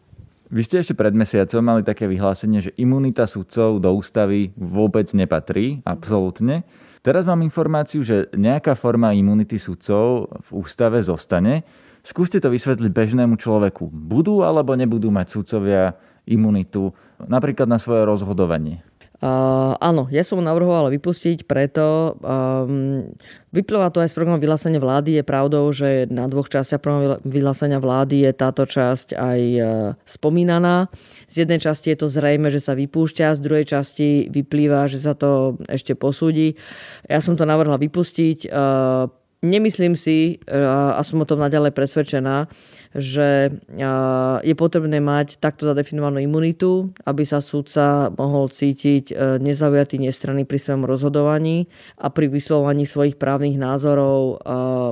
Vy 0.49 0.65
ste 0.65 0.81
ešte 0.81 0.97
pred 0.97 1.13
mesiacom 1.13 1.61
mali 1.61 1.81
také 1.85 2.09
vyhlásenie, 2.09 2.59
že 2.59 2.75
imunita 2.81 3.29
sudcov 3.29 3.77
do 3.77 3.93
ústavy 3.93 4.49
vôbec 4.57 5.05
nepatrí, 5.13 5.85
absolútne. 5.85 6.65
Teraz 7.05 7.23
mám 7.23 7.45
informáciu, 7.45 8.01
že 8.01 8.27
nejaká 8.33 8.73
forma 8.73 9.13
imunity 9.13 9.61
sudcov 9.61 10.27
v 10.41 10.49
ústave 10.57 10.99
zostane. 11.05 11.63
Skúste 12.01 12.41
to 12.41 12.49
vysvetliť 12.49 12.89
bežnému 12.91 13.37
človeku. 13.37 13.87
Budú 13.93 14.41
alebo 14.41 14.73
nebudú 14.73 15.13
mať 15.13 15.27
sudcovia 15.37 15.95
imunitu 16.29 16.93
napríklad 17.25 17.65
na 17.65 17.81
svoje 17.81 18.05
rozhodovanie? 18.05 18.85
Uh, 19.19 19.75
áno, 19.83 20.07
ja 20.15 20.23
som 20.23 20.39
ho 20.39 20.43
navrhovala 20.47 20.87
vypustiť, 20.95 21.43
preto 21.43 22.15
um, 22.23 23.03
vyplýva 23.51 23.91
to 23.91 23.99
aj 23.99 24.07
z 24.07 24.15
programu 24.15 24.39
vyhlásenia 24.39 24.79
vlády. 24.79 25.19
Je 25.19 25.27
pravdou, 25.27 25.67
že 25.75 26.07
na 26.07 26.31
dvoch 26.31 26.47
častiach 26.47 26.79
programu 26.79 27.19
vyhlásenia 27.27 27.83
vlády 27.83 28.23
je 28.23 28.31
táto 28.31 28.63
časť 28.63 29.19
aj 29.19 29.39
uh, 29.59 29.67
spomínaná. 30.07 30.87
Z 31.27 31.43
jednej 31.43 31.59
časti 31.59 31.91
je 31.91 31.99
to 31.99 32.07
zrejme, 32.07 32.47
že 32.47 32.63
sa 32.63 32.79
vypúšťa, 32.79 33.35
z 33.35 33.43
druhej 33.43 33.67
časti 33.67 34.31
vyplýva, 34.31 34.87
že 34.87 35.03
sa 35.03 35.11
to 35.19 35.59
ešte 35.67 35.99
posúdi. 35.99 36.55
Ja 37.03 37.19
som 37.19 37.35
to 37.35 37.43
navrhla 37.43 37.75
vypustiť. 37.75 38.47
Uh, 38.47 39.18
Nemyslím 39.39 39.95
si, 39.95 40.43
a 40.51 40.99
som 40.99 41.23
o 41.23 41.29
tom 41.29 41.39
naďalej 41.39 41.71
presvedčená, 41.71 42.51
že 42.91 43.55
je 44.43 44.55
potrebné 44.59 44.99
mať 44.99 45.39
takto 45.39 45.63
zadefinovanú 45.63 46.19
imunitu, 46.19 46.91
aby 47.07 47.23
sa 47.23 47.39
súdca 47.39 48.11
mohol 48.11 48.51
cítiť 48.51 49.05
e, 49.07 49.39
nezaujatý 49.39 49.95
nestranný 49.95 50.43
pri 50.43 50.59
svojom 50.59 50.83
rozhodovaní 50.83 51.71
a 51.95 52.11
pri 52.11 52.27
vyslovovaní 52.27 52.83
svojich 52.83 53.15
právnych 53.15 53.55
názorov 53.55 54.43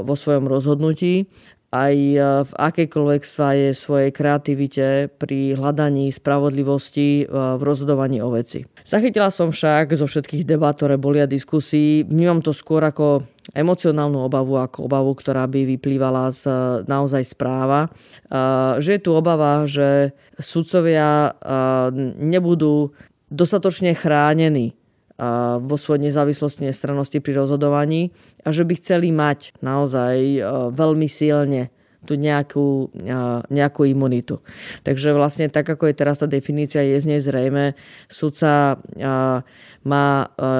vo 0.08 0.16
svojom 0.16 0.48
rozhodnutí 0.48 1.28
aj 1.76 1.96
e, 1.96 2.18
v 2.48 2.52
akejkoľvek 2.56 3.22
svoje, 3.28 3.68
svojej 3.76 4.12
kreativite 4.16 5.12
pri 5.20 5.60
hľadaní 5.60 6.08
spravodlivosti 6.16 7.24
e, 7.24 7.26
v 7.28 7.62
rozhodovaní 7.62 8.24
o 8.24 8.32
veci. 8.32 8.64
Zachytila 8.88 9.28
som 9.28 9.52
však 9.52 9.92
zo 10.00 10.08
všetkých 10.08 10.48
debat, 10.48 10.76
ktoré 10.76 10.96
boli 10.96 11.20
a 11.20 11.28
diskusí, 11.28 12.08
vnímam 12.08 12.40
to 12.40 12.56
skôr 12.56 12.80
ako 12.88 13.28
emocionálnu 13.56 14.24
obavu, 14.28 14.60
ako 14.60 14.88
obavu, 14.88 15.12
ktorá 15.16 15.48
by 15.48 15.78
vyplývala 15.78 16.32
z 16.36 16.44
naozaj 16.88 17.24
správa, 17.24 17.88
e, 17.88 17.90
že 18.84 18.98
je 18.98 19.02
tu 19.04 19.12
obava, 19.16 19.64
že 19.70 20.12
sudcovia 20.38 21.34
nebudú 22.18 22.94
dostatočne 23.28 23.98
chránení 23.98 24.78
vo 25.66 25.76
svojej 25.82 26.14
nezávislosti, 26.14 26.70
nestrannosti 26.70 27.18
pri 27.18 27.42
rozhodovaní 27.42 28.14
a 28.46 28.54
že 28.54 28.62
by 28.62 28.78
chceli 28.78 29.10
mať 29.10 29.58
naozaj 29.66 30.14
e, 30.14 30.40
veľmi 30.70 31.10
silne 31.10 31.74
tú 32.06 32.14
nejakú, 32.14 32.94
nejakú 33.50 33.82
imunitu. 33.90 34.44
Takže 34.86 35.16
vlastne 35.18 35.50
tak, 35.50 35.66
ako 35.66 35.90
je 35.90 35.96
teraz 35.98 36.22
tá 36.22 36.28
definícia, 36.30 36.86
je 36.86 37.00
z 37.02 37.10
nej 37.10 37.22
zrejme, 37.24 37.74
sudca 38.12 38.78
má, 39.88 40.08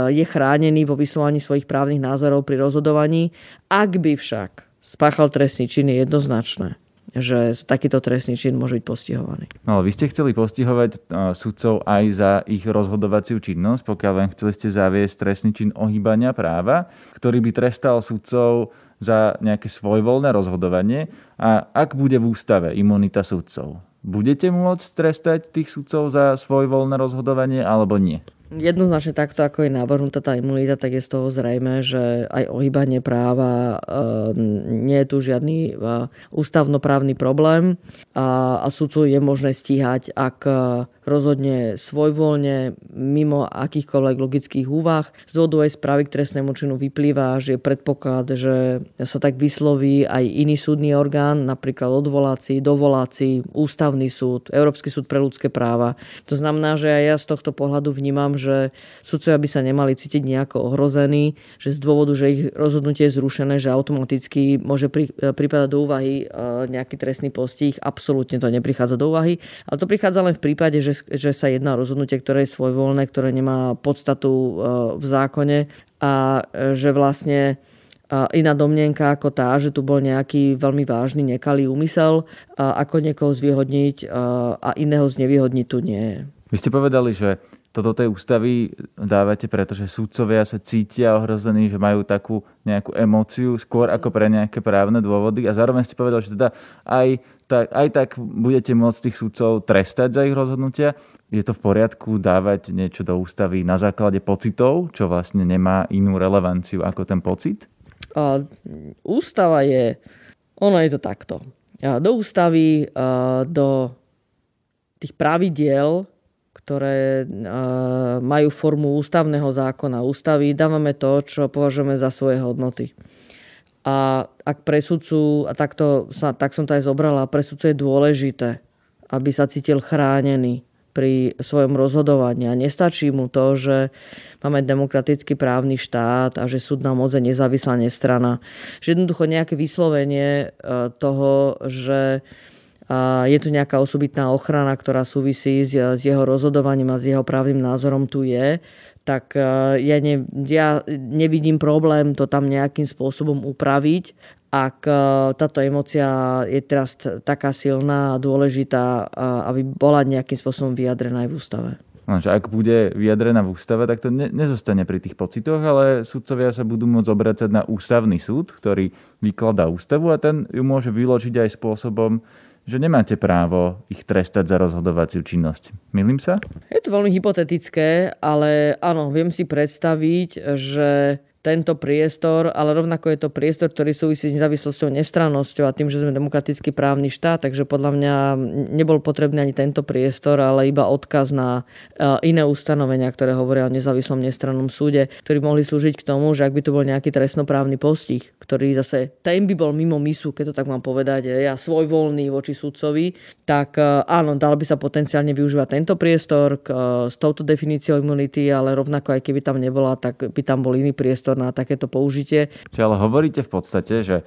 je 0.10 0.26
chránený 0.26 0.88
vo 0.88 0.98
vyslovaní 0.98 1.38
svojich 1.38 1.70
právnych 1.70 2.02
názorov 2.02 2.48
pri 2.48 2.64
rozhodovaní. 2.64 3.36
Ak 3.70 4.02
by 4.02 4.18
však 4.18 4.66
spáchal 4.82 5.28
trestný 5.30 5.68
čin, 5.68 5.92
je 5.92 6.02
jednoznačné, 6.04 6.80
že 7.12 7.56
takýto 7.68 8.00
trestný 8.04 8.36
čin 8.40 8.56
môže 8.56 8.80
byť 8.80 8.86
postihovaný. 8.88 9.48
No, 9.68 9.84
vy 9.84 9.92
ste 9.92 10.08
chceli 10.12 10.32
postihovať 10.32 11.12
sudcov 11.36 11.84
aj 11.84 12.04
za 12.12 12.32
ich 12.48 12.64
rozhodovaciu 12.64 13.40
činnosť, 13.40 13.84
pokiaľ 13.88 14.14
len 14.16 14.30
chceli 14.32 14.52
ste 14.56 14.68
zaviesť 14.72 15.16
trestný 15.16 15.52
čin 15.56 15.70
ohýbania 15.76 16.32
práva, 16.32 16.88
ktorý 17.16 17.40
by 17.44 17.52
trestal 17.52 18.00
sudcov 18.00 18.72
za 18.98 19.38
nejaké 19.40 19.70
svojvoľné 19.70 20.34
rozhodovanie. 20.34 21.10
A 21.38 21.70
ak 21.74 21.94
bude 21.94 22.18
v 22.18 22.34
ústave 22.34 22.74
imunita 22.74 23.22
sudcov, 23.22 23.82
budete 24.02 24.50
môcť 24.50 24.88
trestať 24.94 25.40
tých 25.54 25.70
sudcov 25.70 26.10
za 26.10 26.34
svojvoľné 26.38 26.96
rozhodovanie 26.98 27.62
alebo 27.62 28.02
nie? 28.02 28.26
Jednoznačne 28.48 29.12
takto, 29.12 29.44
ako 29.44 29.68
je 29.68 29.76
navrhnutá 29.76 30.24
tá 30.24 30.40
imunita, 30.40 30.80
tak 30.80 30.96
je 30.96 31.04
z 31.04 31.12
toho 31.12 31.28
zrejme, 31.36 31.84
že 31.84 32.32
aj 32.32 32.48
ohýbanie 32.48 33.04
práva 33.04 33.76
e, 33.76 34.40
nie 34.72 35.04
je 35.04 35.08
tu 35.12 35.20
žiadny 35.20 35.58
e, 35.68 35.72
ústavnoprávny 36.32 37.12
problém 37.20 37.76
a, 38.16 38.64
a 38.64 38.72
sudcu 38.72 39.04
je 39.04 39.20
možné 39.20 39.52
stíhať, 39.52 40.16
ak 40.16 40.48
rozhodne 41.08 41.80
svojvoľne, 41.80 42.76
mimo 42.92 43.48
akýchkoľvek 43.48 44.18
logických 44.20 44.68
úvah. 44.68 45.08
Z 45.24 45.40
dôvodovej 45.40 45.72
správy 45.72 46.06
k 46.06 46.20
trestnému 46.20 46.52
činu 46.52 46.76
vyplýva, 46.76 47.40
že 47.40 47.56
je 47.56 47.64
predpoklad, 47.64 48.36
že 48.36 48.84
sa 49.00 49.18
tak 49.24 49.40
vysloví 49.40 50.04
aj 50.04 50.28
iný 50.28 50.60
súdny 50.60 50.92
orgán, 50.92 51.48
napríklad 51.48 52.04
odvoláci, 52.04 52.60
dovoláci, 52.60 53.48
ústavný 53.56 54.12
súd, 54.12 54.52
Európsky 54.52 54.92
súd 54.92 55.08
pre 55.08 55.24
ľudské 55.24 55.48
práva. 55.48 55.96
To 56.28 56.36
znamená, 56.36 56.76
že 56.76 56.92
aj 56.92 57.04
ja 57.08 57.16
z 57.16 57.26
tohto 57.32 57.56
pohľadu 57.56 57.96
vnímam, 57.96 58.36
že 58.36 58.76
sudcovia 59.00 59.40
by 59.40 59.48
sa 59.48 59.64
nemali 59.64 59.96
cítiť 59.96 60.28
nejako 60.28 60.76
ohrození, 60.76 61.40
že 61.56 61.72
z 61.72 61.80
dôvodu, 61.80 62.12
že 62.12 62.26
ich 62.28 62.42
rozhodnutie 62.52 63.08
je 63.08 63.16
zrušené, 63.16 63.56
že 63.64 63.72
automaticky 63.72 64.60
môže 64.60 64.92
pri, 64.92 65.08
pripadať 65.16 65.70
do 65.72 65.88
úvahy 65.88 66.26
e, 66.26 66.36
nejaký 66.68 67.00
trestný 67.00 67.32
postih. 67.32 67.80
Absolútne 67.80 68.42
to 68.42 68.52
neprichádza 68.52 69.00
do 69.00 69.14
úvahy. 69.14 69.40
Ale 69.70 69.80
to 69.80 69.88
prichádza 69.88 70.26
len 70.26 70.36
v 70.36 70.44
prípade, 70.44 70.82
že 70.82 70.97
že 71.06 71.36
sa 71.36 71.52
jedná 71.52 71.78
o 71.78 71.82
rozhodnutie, 71.84 72.18
ktoré 72.18 72.48
je 72.48 72.54
svojvoľné, 72.58 73.06
ktoré 73.10 73.30
nemá 73.30 73.78
podstatu 73.78 74.32
e, 74.32 74.52
v 74.98 75.06
zákone 75.06 75.60
a 76.02 76.14
e, 76.42 76.74
že 76.74 76.90
vlastne 76.96 77.42
e, 77.54 78.16
iná 78.38 78.58
domnienka 78.58 79.14
ako 79.14 79.30
tá, 79.30 79.54
že 79.62 79.70
tu 79.70 79.86
bol 79.86 80.02
nejaký 80.02 80.58
veľmi 80.58 80.88
vážny 80.88 81.22
nekalý 81.38 81.68
úmysel, 81.68 82.26
ako 82.58 83.04
niekoho 83.04 83.32
zvýhodniť 83.36 84.10
a 84.62 84.70
iného 84.80 85.06
znevýhodniť 85.06 85.66
tu 85.68 85.78
nie 85.84 86.04
je. 86.04 86.20
Vy 86.48 86.58
ste 86.58 86.72
povedali, 86.72 87.12
že 87.12 87.38
toto 87.78 87.94
tej 87.94 88.10
ústavy 88.10 88.74
dávate, 88.98 89.46
pretože 89.46 89.86
súdcovia 89.86 90.42
sa 90.42 90.58
cítia 90.58 91.14
ohrození, 91.14 91.70
že 91.70 91.78
majú 91.78 92.02
takú 92.02 92.42
nejakú 92.66 92.98
emóciu 92.98 93.54
skôr 93.62 93.94
ako 93.94 94.10
pre 94.10 94.34
nejaké 94.34 94.66
právne 94.66 94.98
dôvody 94.98 95.46
a 95.46 95.54
zároveň 95.54 95.86
ste 95.86 95.94
povedali, 95.94 96.26
že 96.26 96.34
teda 96.34 96.50
aj 96.90 97.22
tak, 97.46 97.66
aj 97.70 97.88
tak 97.94 98.10
budete 98.18 98.74
môcť 98.74 99.00
tých 99.06 99.20
súdcov 99.22 99.70
trestať 99.70 100.10
za 100.18 100.26
ich 100.26 100.34
rozhodnutia. 100.34 100.98
Je 101.30 101.46
to 101.46 101.54
v 101.54 101.64
poriadku 101.64 102.18
dávať 102.18 102.74
niečo 102.74 103.06
do 103.06 103.14
ústavy 103.22 103.62
na 103.62 103.78
základe 103.78 104.20
pocitov, 104.26 104.90
čo 104.92 105.06
vlastne 105.06 105.46
nemá 105.46 105.86
inú 105.94 106.18
relevanciu 106.18 106.82
ako 106.82 107.06
ten 107.06 107.22
pocit? 107.22 107.70
A, 108.18 108.42
ústava 109.06 109.62
je, 109.62 109.96
ono 110.58 110.82
je 110.82 110.90
to 110.92 111.00
takto. 111.00 111.40
Do 111.78 112.10
ústavy, 112.18 112.90
do 113.46 113.94
tých 114.98 115.14
pravidiel 115.14 116.10
ktoré 116.68 117.24
majú 118.20 118.52
formu 118.52 119.00
ústavného 119.00 119.48
zákona, 119.56 120.04
ústavy, 120.04 120.52
dávame 120.52 120.92
to, 120.92 121.24
čo 121.24 121.48
považujeme 121.48 121.96
za 121.96 122.12
svoje 122.12 122.44
hodnoty. 122.44 122.92
A 123.88 124.28
ak 124.44 124.68
pre 124.68 124.84
sudcu, 124.84 125.48
a 125.48 125.56
takto 125.56 126.12
tak 126.36 126.52
som 126.52 126.68
to 126.68 126.76
aj 126.76 126.84
zobrala, 126.84 127.32
pre 127.32 127.40
sudcu 127.40 127.72
je 127.72 127.76
dôležité, 127.80 128.50
aby 129.16 129.32
sa 129.32 129.48
cítil 129.48 129.80
chránený 129.80 130.68
pri 130.92 131.40
svojom 131.40 131.80
rozhodovaní. 131.80 132.52
A 132.52 132.60
nestačí 132.60 133.16
mu 133.16 133.32
to, 133.32 133.56
že 133.56 133.88
máme 134.44 134.60
demokratický 134.60 135.40
právny 135.40 135.80
štát 135.80 136.36
a 136.36 136.52
že 136.52 136.60
súdna 136.60 136.92
moc 136.92 137.16
je 137.16 137.24
nezávislá 137.24 137.80
nestrana. 137.80 138.44
Že 138.84 138.98
jednoducho 138.98 139.24
nejaké 139.24 139.56
vyslovenie 139.56 140.52
e, 140.52 140.68
toho, 141.00 141.62
že 141.70 142.26
je 143.28 143.38
tu 143.44 143.52
nejaká 143.52 143.84
osobitná 143.84 144.32
ochrana, 144.32 144.72
ktorá 144.72 145.04
súvisí 145.04 145.68
s, 145.68 145.76
jeho 145.76 146.24
rozhodovaním 146.24 146.96
a 146.96 147.02
s 147.02 147.12
jeho 147.12 147.24
právnym 147.24 147.60
názorom 147.60 148.08
tu 148.08 148.24
je, 148.24 148.64
tak 149.04 149.36
e, 149.36 149.44
ja, 149.84 150.00
ne, 150.04 150.24
ja 150.48 150.84
nevidím 150.92 151.60
problém 151.60 152.16
to 152.16 152.28
tam 152.28 152.48
nejakým 152.48 152.88
spôsobom 152.88 153.44
upraviť, 153.44 154.16
ak 154.52 154.88
e, 154.88 154.96
táto 155.36 155.60
emocia 155.60 156.44
je 156.48 156.64
teraz 156.64 156.96
taká 157.24 157.52
silná 157.52 158.16
a 158.16 158.22
dôležitá, 158.24 159.12
aby 159.52 159.68
bola 159.68 160.08
nejakým 160.08 160.40
spôsobom 160.40 160.72
vyjadrená 160.76 161.28
aj 161.28 161.30
v 161.32 161.36
ústave. 161.36 161.72
Lenže 162.08 162.32
ak 162.32 162.48
bude 162.48 162.96
vyjadrená 162.96 163.44
v 163.44 163.52
ústave, 163.52 163.84
tak 163.84 164.00
to 164.00 164.08
ne, 164.08 164.32
nezostane 164.32 164.88
pri 164.88 165.04
tých 165.04 165.20
pocitoch, 165.20 165.60
ale 165.60 166.08
sudcovia 166.08 166.56
sa 166.56 166.64
budú 166.64 166.88
môcť 166.88 167.12
obracať 167.12 167.50
na 167.52 167.68
ústavný 167.68 168.16
súd, 168.16 168.56
ktorý 168.56 168.96
vykladá 169.20 169.68
ústavu 169.68 170.16
a 170.16 170.18
ten 170.20 170.48
ju 170.56 170.64
môže 170.64 170.88
vyložiť 170.88 171.36
aj 171.44 171.60
spôsobom, 171.60 172.24
že 172.68 172.78
nemáte 172.84 173.16
právo 173.16 173.88
ich 173.88 174.04
trestať 174.04 174.52
za 174.52 174.60
rozhodovaciu 174.60 175.24
činnosť. 175.24 175.72
Milím 175.96 176.20
sa? 176.20 176.36
Je 176.68 176.84
to 176.84 176.92
veľmi 176.92 177.08
hypotetické, 177.16 178.12
ale 178.20 178.76
áno, 178.84 179.08
viem 179.08 179.32
si 179.32 179.48
predstaviť, 179.48 180.60
že 180.60 181.24
tento 181.48 181.80
priestor, 181.80 182.52
ale 182.52 182.76
rovnako 182.76 183.16
je 183.16 183.20
to 183.24 183.30
priestor, 183.32 183.72
ktorý 183.72 183.96
súvisí 183.96 184.28
s 184.28 184.36
nezávislosťou, 184.36 184.92
nestrannosťou 184.92 185.64
a 185.64 185.72
tým, 185.72 185.88
že 185.88 186.04
sme 186.04 186.12
demokratický 186.12 186.76
právny 186.76 187.08
štát, 187.08 187.48
takže 187.48 187.64
podľa 187.64 187.96
mňa 187.96 188.16
nebol 188.76 189.00
potrebný 189.00 189.48
ani 189.48 189.56
tento 189.56 189.88
priestor, 189.88 190.44
ale 190.44 190.68
iba 190.68 190.84
odkaz 190.92 191.32
na 191.32 191.64
e, 191.96 192.28
iné 192.28 192.44
ustanovenia, 192.44 193.08
ktoré 193.08 193.32
hovoria 193.32 193.72
o 193.72 193.72
nezávislom 193.72 194.20
nestrannom 194.20 194.68
súde, 194.68 195.08
ktorí 195.24 195.40
mohli 195.40 195.64
slúžiť 195.64 195.96
k 195.96 196.04
tomu, 196.04 196.36
že 196.36 196.44
ak 196.44 196.52
by 196.52 196.62
tu 196.68 196.76
bol 196.76 196.84
nejaký 196.84 197.16
trestnoprávny 197.16 197.80
postih, 197.80 198.28
ktorý 198.44 198.76
zase 198.76 199.16
ten 199.24 199.48
by 199.48 199.56
bol 199.56 199.72
mimo 199.72 199.96
misu, 200.04 200.36
keď 200.36 200.52
to 200.52 200.58
tak 200.60 200.68
mám 200.68 200.84
povedať, 200.84 201.32
ja 201.32 201.56
voľný 201.88 202.28
voči 202.28 202.52
sudcovi, 202.52 203.16
tak 203.48 203.80
e, 203.80 204.04
áno, 204.04 204.36
dal 204.36 204.60
by 204.60 204.68
sa 204.68 204.76
potenciálne 204.76 205.32
využívať 205.32 205.68
tento 205.72 205.94
priestor 205.96 206.60
k, 206.60 206.68
s 207.08 207.16
touto 207.16 207.48
definíciou 207.48 208.04
imunity, 208.04 208.52
ale 208.52 208.76
rovnako 208.76 209.16
aj 209.16 209.22
keby 209.24 209.40
tam 209.40 209.64
nebola, 209.64 209.96
tak 209.96 210.34
by 210.34 210.42
tam 210.44 210.66
bol 210.66 210.76
iný 210.76 210.92
priestor 210.92 211.37
na 211.38 211.54
takéto 211.54 211.86
použitie. 211.86 212.50
Čiže 212.74 212.84
ale 212.84 212.98
hovoríte 212.98 213.42
v 213.46 213.52
podstate, 213.54 214.02
že 214.02 214.18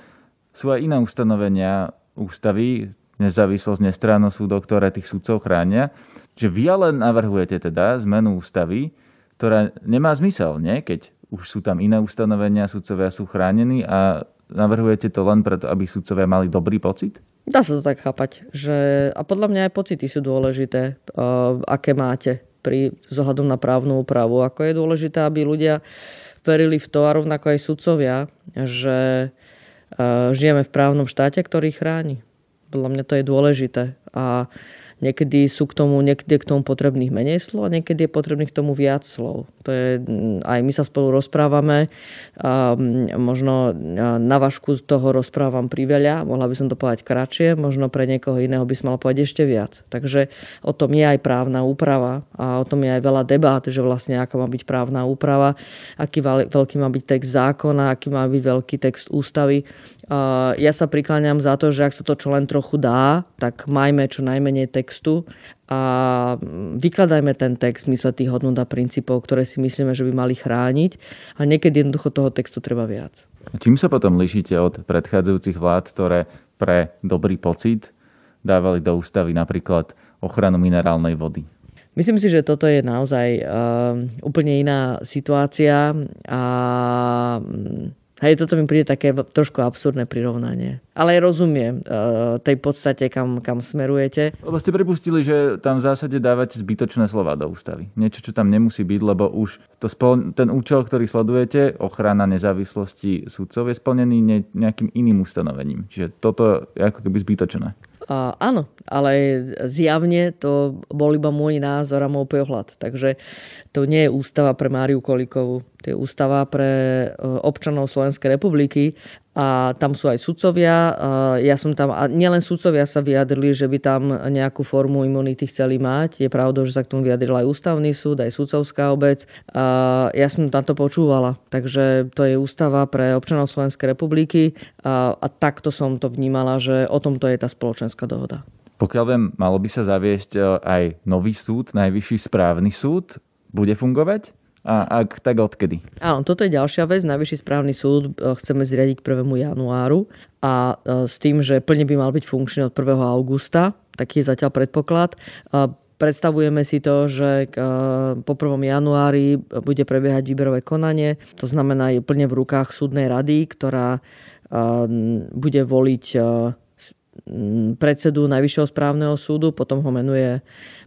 sú 0.55 0.71
aj 0.71 0.81
iné 0.83 0.97
ustanovenia 0.99 1.95
ústavy, 2.15 2.91
nezávislosť, 3.21 3.85
nestrannosť 3.85 4.37
súdov, 4.37 4.65
ktoré 4.65 4.89
tých 4.89 5.11
súdcov 5.11 5.45
chránia. 5.45 5.93
Že 6.41 6.47
vy 6.49 6.65
ale 6.71 6.89
navrhujete 6.97 7.61
teda 7.61 8.01
zmenu 8.01 8.41
ústavy, 8.41 8.97
ktorá 9.37 9.75
nemá 9.85 10.17
zmysel, 10.17 10.57
nie? 10.57 10.81
keď 10.81 11.13
už 11.31 11.47
sú 11.47 11.59
tam 11.63 11.79
iné 11.79 12.01
ustanovenia, 12.01 12.67
sudcovia 12.67 13.13
sú 13.13 13.29
chránení 13.29 13.87
a 13.87 14.27
navrhujete 14.51 15.13
to 15.15 15.23
len 15.23 15.47
preto, 15.47 15.71
aby 15.71 15.87
sudcovia 15.87 16.27
mali 16.27 16.51
dobrý 16.51 16.83
pocit? 16.83 17.23
Dá 17.47 17.63
sa 17.63 17.79
to 17.79 17.83
tak 17.83 18.03
chápať. 18.03 18.45
Že, 18.51 18.77
a 19.15 19.21
podľa 19.23 19.47
mňa 19.49 19.61
aj 19.71 19.73
pocity 19.73 20.07
sú 20.11 20.21
dôležité, 20.21 20.99
uh, 21.15 21.57
aké 21.71 21.95
máte 21.95 22.43
pri 22.61 22.93
zohľadom 23.09 23.49
na 23.49 23.57
právnu 23.57 24.05
úpravu. 24.05 24.45
Ako 24.45 24.69
je 24.69 24.77
dôležité, 24.77 25.25
aby 25.25 25.49
ľudia 25.49 25.81
verili 26.47 26.81
v 26.81 26.89
to 26.89 27.07
a 27.07 27.15
rovnako 27.17 27.57
aj 27.57 27.59
sudcovia, 27.61 28.29
že 28.55 29.29
e, 29.29 29.29
žijeme 30.33 30.65
v 30.65 30.73
právnom 30.73 31.07
štáte, 31.09 31.41
ktorý 31.41 31.73
chráni. 31.75 32.25
Podľa 32.71 32.89
mňa 32.89 33.05
to 33.05 33.15
je 33.19 33.25
dôležité. 33.27 33.83
A 34.15 34.47
Niekedy 35.01 35.49
sú 35.49 35.65
k 35.65 35.77
tomu, 35.81 35.97
niekedy 36.05 36.37
k 36.37 36.49
tomu 36.49 36.61
potrebných 36.61 37.09
menej 37.09 37.41
slov 37.41 37.69
a 37.69 37.73
niekedy 37.73 38.05
je 38.05 38.11
potrebných 38.13 38.53
k 38.53 38.57
tomu 38.61 38.77
viac 38.77 39.01
slov. 39.03 39.49
To 39.65 39.69
je, 39.73 39.97
mm, 39.97 40.45
aj 40.45 40.61
my 40.61 40.73
sa 40.77 40.85
spolu 40.85 41.09
rozprávame, 41.13 41.89
a 42.37 42.77
mm, 42.77 43.17
možno 43.17 43.73
na 44.21 44.37
vašku 44.37 44.77
z 44.77 44.85
toho 44.85 45.13
rozprávam 45.17 45.73
priveľa, 45.73 46.29
mohla 46.29 46.49
by 46.49 46.55
som 46.57 46.69
to 46.69 46.77
povedať 46.77 47.05
kratšie, 47.05 47.49
možno 47.57 47.89
pre 47.89 48.05
niekoho 48.05 48.37
iného 48.37 48.65
by 48.69 48.75
som 48.77 48.93
mal 48.93 49.01
povedať 49.01 49.25
ešte 49.25 49.43
viac. 49.49 49.81
Takže 49.89 50.29
o 50.65 50.73
tom 50.77 50.93
je 50.93 51.05
aj 51.05 51.19
právna 51.25 51.65
úprava 51.65 52.25
a 52.37 52.61
o 52.61 52.65
tom 52.69 52.85
je 52.85 52.93
aj 52.93 53.03
veľa 53.03 53.23
debát, 53.25 53.65
že 53.65 53.81
vlastne 53.81 54.21
aká 54.21 54.37
má 54.37 54.49
byť 54.49 54.69
právna 54.69 55.09
úprava, 55.09 55.57
aký 55.97 56.21
veľký 56.25 56.77
má 56.77 56.93
byť 56.93 57.05
text 57.09 57.33
zákona, 57.33 57.97
aký 57.97 58.13
má 58.13 58.29
byť 58.29 58.43
veľký 58.45 58.77
text 58.77 59.09
ústavy. 59.09 59.65
Ja 60.59 60.73
sa 60.75 60.91
prikláňam 60.91 61.39
za 61.39 61.55
to, 61.55 61.71
že 61.71 61.87
ak 61.87 61.95
sa 61.95 62.03
to 62.03 62.19
čo 62.19 62.35
len 62.35 62.51
trochu 62.51 62.83
dá, 62.83 63.23
tak 63.39 63.71
majme 63.71 64.11
čo 64.11 64.27
najmenej 64.27 64.67
textu 64.67 65.23
a 65.71 66.35
vykladajme 66.83 67.31
ten 67.39 67.55
text 67.55 67.87
v 67.87 67.95
mysle 67.95 68.11
tých 68.11 68.27
hodnot 68.27 68.59
a 68.59 68.67
princípov, 68.67 69.23
ktoré 69.23 69.47
si 69.47 69.63
myslíme, 69.63 69.95
že 69.95 70.03
by 70.03 70.11
mali 70.11 70.35
chrániť 70.35 70.99
a 71.39 71.47
niekedy 71.47 71.87
jednoducho 71.87 72.11
toho 72.11 72.35
textu 72.35 72.59
treba 72.59 72.91
viac. 72.91 73.23
Čím 73.63 73.79
sa 73.79 73.87
potom 73.87 74.19
líšite 74.19 74.59
od 74.59 74.83
predchádzajúcich 74.83 75.55
vlád, 75.55 75.95
ktoré 75.95 76.27
pre 76.59 76.91
dobrý 77.07 77.39
pocit 77.39 77.95
dávali 78.43 78.83
do 78.83 78.99
ústavy 78.99 79.31
napríklad 79.31 79.95
ochranu 80.19 80.59
minerálnej 80.59 81.15
vody? 81.15 81.47
Myslím 81.95 82.19
si, 82.19 82.27
že 82.27 82.43
toto 82.43 82.67
je 82.67 82.83
naozaj 82.83 83.29
uh, 83.47 83.95
úplne 84.27 84.59
iná 84.59 84.99
situácia 85.07 85.95
a 86.27 86.43
Hej, 88.21 88.37
toto 88.37 88.53
mi 88.53 88.69
príde 88.69 88.85
také 88.85 89.17
trošku 89.17 89.65
absurdné 89.65 90.05
prirovnanie. 90.05 90.85
Ale 90.93 91.17
rozumiem 91.25 91.81
uh, 91.81 92.37
tej 92.37 92.61
podstate, 92.61 93.09
kam, 93.09 93.41
kam 93.41 93.65
smerujete. 93.65 94.37
Lebo 94.45 94.61
ste 94.61 94.77
pripustili, 94.77 95.25
že 95.25 95.57
tam 95.57 95.81
v 95.81 95.89
zásade 95.89 96.21
dávate 96.21 96.61
zbytočné 96.61 97.09
slova 97.09 97.33
do 97.33 97.49
ústavy. 97.49 97.89
Niečo, 97.97 98.21
čo 98.21 98.37
tam 98.37 98.53
nemusí 98.53 98.85
byť, 98.85 99.01
lebo 99.01 99.25
už 99.33 99.57
to 99.81 99.89
spol- 99.89 100.37
ten 100.37 100.53
účel, 100.53 100.85
ktorý 100.85 101.09
sledujete, 101.09 101.81
ochrana 101.81 102.29
nezávislosti 102.29 103.25
súdcov, 103.25 103.73
je 103.73 103.81
splnený 103.81 104.19
ne- 104.21 104.49
nejakým 104.53 104.93
iným 104.93 105.25
ustanovením. 105.25 105.89
Čiže 105.89 106.21
toto 106.21 106.69
je 106.77 106.85
ako 106.85 107.01
keby 107.01 107.17
zbytočné. 107.25 107.73
Áno, 108.11 108.67
ale 108.91 109.39
zjavne 109.71 110.35
to 110.35 110.83
bol 110.91 111.15
iba 111.15 111.31
môj 111.31 111.63
názor 111.63 112.03
a 112.03 112.11
môj 112.11 112.27
pohľad. 112.27 112.75
Takže 112.75 113.15
to 113.71 113.87
nie 113.87 114.11
je 114.11 114.11
ústava 114.11 114.51
pre 114.59 114.67
Máriu 114.67 114.99
Kolikovú, 114.99 115.63
to 115.79 115.87
je 115.87 115.95
ústava 115.95 116.43
pre 116.51 117.07
e, 117.07 117.09
občanov 117.47 117.87
Slovenskej 117.87 118.35
republiky 118.35 118.99
a 119.41 119.73
tam 119.81 119.97
sú 119.97 120.13
aj 120.13 120.21
sudcovia. 120.21 120.93
Ja 121.41 121.57
som 121.57 121.73
tam, 121.73 121.97
a 121.97 122.05
nielen 122.13 122.45
sudcovia 122.45 122.85
sa 122.85 123.01
vyjadrili, 123.01 123.57
že 123.57 123.65
by 123.65 123.79
tam 123.81 124.13
nejakú 124.13 124.61
formu 124.61 125.09
imunity 125.09 125.49
chceli 125.49 125.81
mať. 125.81 126.21
Je 126.21 126.29
pravda, 126.29 126.69
že 126.69 126.77
sa 126.77 126.85
k 126.85 126.93
tomu 126.93 127.09
vyjadril 127.09 127.33
aj 127.33 127.49
ústavný 127.49 127.97
súd, 127.97 128.21
aj 128.21 128.37
sudcovská 128.37 128.93
obec. 128.93 129.25
Ja 130.13 130.29
som 130.29 130.53
na 130.53 130.61
to 130.61 130.77
počúvala. 130.77 131.41
Takže 131.49 132.13
to 132.13 132.29
je 132.29 132.37
ústava 132.37 132.85
pre 132.85 133.17
občanov 133.17 133.49
Slovenskej 133.49 133.97
republiky 133.97 134.53
a, 134.85 135.17
a 135.17 135.27
takto 135.33 135.73
som 135.73 135.97
to 135.97 136.13
vnímala, 136.13 136.61
že 136.61 136.85
o 136.93 137.01
tomto 137.01 137.25
je 137.25 137.41
tá 137.41 137.49
spoločenská 137.49 138.05
dohoda. 138.05 138.45
Pokiaľ 138.77 139.05
viem, 139.09 139.25
malo 139.41 139.57
by 139.61 139.69
sa 139.69 139.85
zaviesť 139.85 140.37
e, 140.37 140.41
aj 140.65 140.85
nový 141.05 141.37
súd, 141.37 141.77
najvyšší 141.77 142.17
správny 142.29 142.73
súd. 142.73 143.21
Bude 143.53 143.77
fungovať? 143.77 144.33
A 144.61 145.05
ak, 145.05 145.25
tak 145.25 145.41
odkedy? 145.41 145.81
Áno, 146.05 146.21
toto 146.21 146.45
je 146.45 146.53
ďalšia 146.53 146.85
vec. 146.85 147.01
Najvyšší 147.01 147.41
správny 147.41 147.73
súd 147.73 148.13
e, 148.13 148.37
chceme 148.37 148.61
zriadiť 148.61 149.01
1. 149.01 149.25
januáru 149.25 150.05
a 150.45 150.77
e, 150.77 151.09
s 151.09 151.17
tým, 151.17 151.41
že 151.41 151.65
plne 151.65 151.89
by 151.89 151.97
mal 151.97 152.13
byť 152.13 152.25
funkčný 152.29 152.69
od 152.69 152.77
1. 152.77 153.01
augusta. 153.01 153.73
Taký 153.97 154.21
je 154.21 154.29
zatiaľ 154.33 154.53
predpoklad. 154.53 155.17
Predstavujeme 156.01 156.65
si 156.65 156.81
to, 156.81 157.05
že 157.13 157.53
po 158.25 158.33
1. 158.33 158.57
januári 158.65 159.37
bude 159.37 159.85
prebiehať 159.85 160.25
výberové 160.25 160.65
konanie. 160.65 161.21
To 161.37 161.45
znamená, 161.45 161.93
je 161.93 162.01
plne 162.01 162.25
v 162.25 162.41
rukách 162.41 162.73
súdnej 162.73 163.05
rady, 163.05 163.45
ktorá 163.45 164.01
bude 165.37 165.63
voliť 165.69 166.05
predsedu 167.77 168.25
Najvyššieho 168.27 168.67
správneho 168.73 169.15
súdu, 169.21 169.53
potom 169.53 169.85
ho 169.85 169.91
menuje 169.93 170.41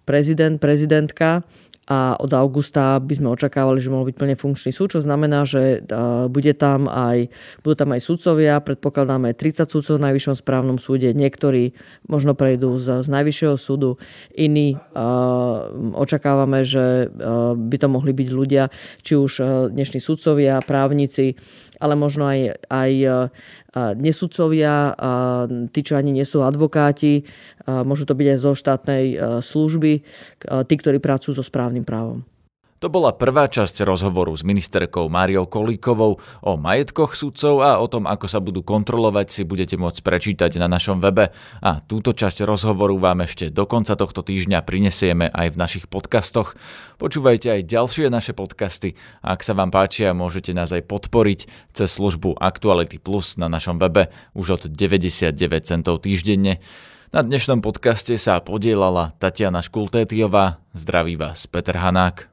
prezident, 0.03 0.59
prezidentka 0.59 1.45
a 1.83 2.15
od 2.15 2.31
augusta 2.31 2.95
by 3.03 3.13
sme 3.19 3.35
očakávali, 3.35 3.83
že 3.83 3.91
mohol 3.91 4.07
byť 4.07 4.15
plne 4.15 4.35
funkčný 4.39 4.71
súd, 4.71 4.95
čo 4.95 4.99
znamená, 5.03 5.43
že 5.43 5.83
bude 6.31 6.55
tam 6.55 6.87
aj, 6.87 7.27
budú 7.59 7.75
tam 7.75 7.91
aj 7.91 8.01
sudcovia, 8.07 8.63
predpokladáme 8.63 9.35
30 9.35 9.67
sudcov 9.67 9.99
v 9.99 10.05
Najvyššom 10.07 10.35
správnom 10.39 10.79
súde, 10.79 11.11
niektorí 11.11 11.75
možno 12.07 12.39
prejdú 12.39 12.79
z, 12.79 13.03
z 13.03 13.07
Najvyššieho 13.11 13.55
súdu, 13.59 13.99
iní 14.31 14.79
očakávame, 15.95 16.63
že 16.63 17.11
by 17.55 17.75
to 17.75 17.87
mohli 17.91 18.15
byť 18.15 18.29
ľudia, 18.31 18.71
či 19.03 19.19
už 19.19 19.43
dnešní 19.75 19.99
sudcovia, 19.99 20.63
právnici, 20.63 21.35
ale 21.83 21.99
možno 21.99 22.23
aj, 22.23 22.63
aj 22.71 22.91
nesudcovia, 23.75 24.93
tí, 25.73 25.79
čo 25.81 25.97
ani 25.97 26.13
nie 26.13 26.25
sú 26.25 26.45
advokáti, 26.45 27.25
môžu 27.65 28.05
to 28.05 28.13
byť 28.13 28.27
aj 28.33 28.39
zo 28.41 28.51
štátnej 28.53 29.05
služby, 29.41 29.93
tí, 30.41 30.75
ktorí 30.77 30.97
pracujú 31.01 31.37
so 31.37 31.43
správnym 31.45 31.85
právom. 31.85 32.21
To 32.83 32.91
bola 32.91 33.15
prvá 33.15 33.47
časť 33.47 33.87
rozhovoru 33.87 34.35
s 34.35 34.43
ministerkou 34.43 35.07
Máriou 35.07 35.47
Kolíkovou 35.47 36.19
o 36.19 36.51
majetkoch 36.59 37.15
sudcov 37.15 37.63
a 37.63 37.79
o 37.79 37.87
tom, 37.87 38.03
ako 38.03 38.27
sa 38.27 38.43
budú 38.43 38.59
kontrolovať, 38.59 39.31
si 39.31 39.41
budete 39.47 39.79
môcť 39.79 40.03
prečítať 40.03 40.59
na 40.59 40.67
našom 40.67 40.99
webe. 40.99 41.31
A 41.63 41.79
túto 41.79 42.11
časť 42.11 42.43
rozhovoru 42.43 42.99
vám 42.99 43.23
ešte 43.23 43.47
do 43.47 43.63
konca 43.63 43.95
tohto 43.95 44.19
týždňa 44.19 44.67
prinesieme 44.67 45.31
aj 45.31 45.55
v 45.55 45.59
našich 45.63 45.85
podcastoch. 45.87 46.59
Počúvajte 46.99 47.55
aj 47.55 47.71
ďalšie 47.71 48.11
naše 48.11 48.35
podcasty. 48.35 48.99
Ak 49.23 49.47
sa 49.47 49.55
vám 49.55 49.71
páčia, 49.71 50.11
môžete 50.11 50.51
nás 50.51 50.67
aj 50.75 50.83
podporiť 50.83 51.71
cez 51.71 51.87
službu 51.87 52.35
Actuality 52.35 52.99
Plus 52.99 53.39
na 53.39 53.47
našom 53.47 53.79
webe 53.79 54.11
už 54.35 54.59
od 54.59 54.61
99 54.67 55.31
centov 55.63 56.03
týždenne. 56.03 56.59
Na 57.15 57.23
dnešnom 57.23 57.63
podcaste 57.63 58.19
sa 58.19 58.43
podielala 58.43 59.15
Tatiana 59.23 59.63
Škultétiová. 59.63 60.59
Zdraví 60.75 61.15
vás 61.15 61.47
Peter 61.47 61.79
Hanák. 61.79 62.32